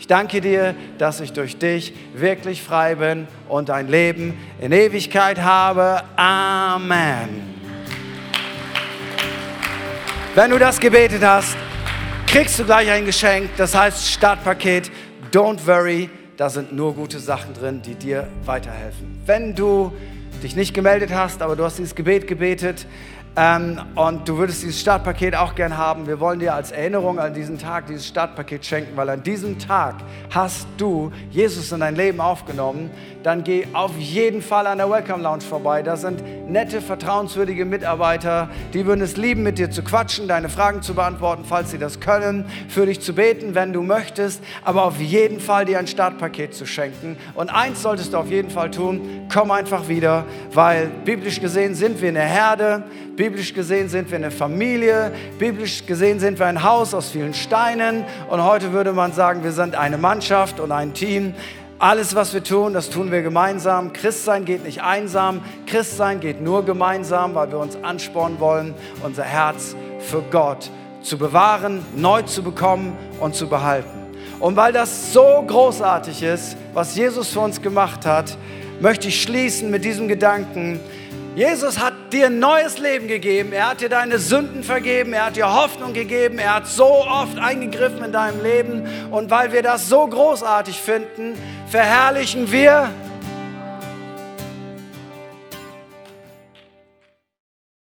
Ich 0.00 0.06
danke 0.06 0.40
dir, 0.40 0.74
dass 0.96 1.20
ich 1.20 1.34
durch 1.34 1.58
dich 1.58 1.92
wirklich 2.14 2.62
frei 2.62 2.94
bin 2.94 3.28
und 3.50 3.68
ein 3.68 3.86
Leben 3.86 4.32
in 4.58 4.72
Ewigkeit 4.72 5.42
habe. 5.42 6.02
Amen. 6.16 7.28
Wenn 10.34 10.52
du 10.52 10.58
das 10.58 10.80
gebetet 10.80 11.22
hast, 11.22 11.54
kriegst 12.26 12.58
du 12.58 12.64
gleich 12.64 12.90
ein 12.90 13.04
Geschenk, 13.04 13.50
das 13.58 13.76
heißt 13.76 14.10
Startpaket. 14.10 14.90
Don't 15.32 15.66
worry, 15.66 16.08
da 16.38 16.48
sind 16.48 16.72
nur 16.72 16.94
gute 16.94 17.18
Sachen 17.18 17.52
drin, 17.52 17.82
die 17.82 17.94
dir 17.94 18.26
weiterhelfen. 18.46 19.20
Wenn 19.26 19.54
du 19.54 19.92
dich 20.42 20.56
nicht 20.56 20.72
gemeldet 20.72 21.10
hast, 21.12 21.42
aber 21.42 21.56
du 21.56 21.64
hast 21.64 21.76
dieses 21.76 21.94
Gebet 21.94 22.26
gebetet, 22.26 22.86
ähm, 23.36 23.80
und 23.94 24.28
du 24.28 24.38
würdest 24.38 24.62
dieses 24.62 24.80
Startpaket 24.80 25.36
auch 25.36 25.54
gern 25.54 25.78
haben. 25.78 26.08
Wir 26.08 26.18
wollen 26.18 26.40
dir 26.40 26.52
als 26.52 26.72
Erinnerung 26.72 27.20
an 27.20 27.32
diesen 27.32 27.58
Tag 27.58 27.86
dieses 27.86 28.06
Startpaket 28.08 28.66
schenken, 28.66 28.96
weil 28.96 29.08
an 29.08 29.22
diesem 29.22 29.58
Tag 29.58 29.94
hast 30.30 30.66
du 30.76 31.12
Jesus 31.30 31.70
in 31.70 31.80
dein 31.80 31.94
Leben 31.94 32.20
aufgenommen. 32.20 32.90
Dann 33.22 33.44
geh 33.44 33.66
auf 33.72 33.96
jeden 33.98 34.42
Fall 34.42 34.66
an 34.66 34.78
der 34.78 34.90
Welcome 34.90 35.22
Lounge 35.22 35.42
vorbei. 35.42 35.82
Da 35.82 35.96
sind 35.96 36.22
nette, 36.50 36.80
vertrauenswürdige 36.80 37.64
Mitarbeiter, 37.64 38.48
die 38.74 38.84
würden 38.84 39.02
es 39.02 39.16
lieben, 39.16 39.42
mit 39.42 39.58
dir 39.58 39.70
zu 39.70 39.82
quatschen, 39.82 40.26
deine 40.26 40.48
Fragen 40.48 40.82
zu 40.82 40.94
beantworten, 40.94 41.44
falls 41.46 41.70
sie 41.70 41.78
das 41.78 42.00
können, 42.00 42.46
für 42.68 42.86
dich 42.86 43.00
zu 43.00 43.14
beten, 43.14 43.54
wenn 43.54 43.72
du 43.72 43.82
möchtest, 43.82 44.42
aber 44.64 44.84
auf 44.84 45.00
jeden 45.00 45.38
Fall 45.38 45.66
dir 45.66 45.78
ein 45.78 45.86
Startpaket 45.86 46.54
zu 46.54 46.66
schenken. 46.66 47.16
Und 47.34 47.50
eins 47.50 47.82
solltest 47.82 48.12
du 48.12 48.18
auf 48.18 48.30
jeden 48.30 48.50
Fall 48.50 48.70
tun, 48.70 49.28
komm 49.32 49.50
einfach 49.50 49.88
wieder, 49.88 50.24
weil 50.52 50.88
biblisch 51.04 51.40
gesehen 51.40 51.74
sind 51.74 52.00
wir 52.00 52.08
eine 52.08 52.20
Herde, 52.20 52.84
biblisch 53.20 53.52
gesehen 53.52 53.90
sind 53.90 54.10
wir 54.10 54.16
eine 54.16 54.30
Familie, 54.30 55.12
biblisch 55.38 55.84
gesehen 55.84 56.18
sind 56.20 56.38
wir 56.38 56.46
ein 56.46 56.62
Haus 56.62 56.94
aus 56.94 57.10
vielen 57.10 57.34
Steinen 57.34 58.06
und 58.30 58.42
heute 58.42 58.72
würde 58.72 58.94
man 58.94 59.12
sagen, 59.12 59.44
wir 59.44 59.52
sind 59.52 59.74
eine 59.74 59.98
Mannschaft 59.98 60.58
und 60.58 60.72
ein 60.72 60.94
Team. 60.94 61.34
Alles, 61.78 62.14
was 62.14 62.32
wir 62.32 62.42
tun, 62.42 62.72
das 62.72 62.88
tun 62.88 63.12
wir 63.12 63.20
gemeinsam. 63.20 63.92
Christsein 63.92 64.46
geht 64.46 64.64
nicht 64.64 64.82
einsam. 64.82 65.42
Christsein 65.66 66.20
geht 66.20 66.40
nur 66.40 66.64
gemeinsam, 66.64 67.34
weil 67.34 67.50
wir 67.50 67.58
uns 67.58 67.76
anspornen 67.82 68.40
wollen, 68.40 68.72
unser 69.02 69.24
Herz 69.24 69.76
für 69.98 70.22
Gott 70.30 70.70
zu 71.02 71.18
bewahren, 71.18 71.84
neu 71.94 72.22
zu 72.22 72.42
bekommen 72.42 72.96
und 73.20 73.34
zu 73.34 73.50
behalten. 73.50 73.90
Und 74.38 74.56
weil 74.56 74.72
das 74.72 75.12
so 75.12 75.44
großartig 75.46 76.22
ist, 76.22 76.56
was 76.72 76.96
Jesus 76.96 77.28
für 77.28 77.40
uns 77.40 77.60
gemacht 77.60 78.06
hat, 78.06 78.38
möchte 78.80 79.08
ich 79.08 79.20
schließen 79.20 79.70
mit 79.70 79.84
diesem 79.84 80.08
Gedanken. 80.08 80.80
Jesus 81.36 81.78
hat 81.78 81.94
dir 82.12 82.26
ein 82.26 82.40
neues 82.40 82.78
Leben 82.78 83.06
gegeben. 83.06 83.52
Er 83.52 83.70
hat 83.70 83.80
dir 83.80 83.88
deine 83.88 84.18
Sünden 84.18 84.64
vergeben. 84.64 85.12
Er 85.12 85.26
hat 85.26 85.36
dir 85.36 85.52
Hoffnung 85.52 85.92
gegeben. 85.92 86.38
Er 86.38 86.56
hat 86.56 86.66
so 86.66 87.06
oft 87.06 87.38
eingegriffen 87.38 88.04
in 88.04 88.12
deinem 88.12 88.42
Leben. 88.42 88.88
Und 89.12 89.30
weil 89.30 89.52
wir 89.52 89.62
das 89.62 89.88
so 89.88 90.06
großartig 90.06 90.76
finden, 90.80 91.34
verherrlichen 91.68 92.50
wir 92.50 92.90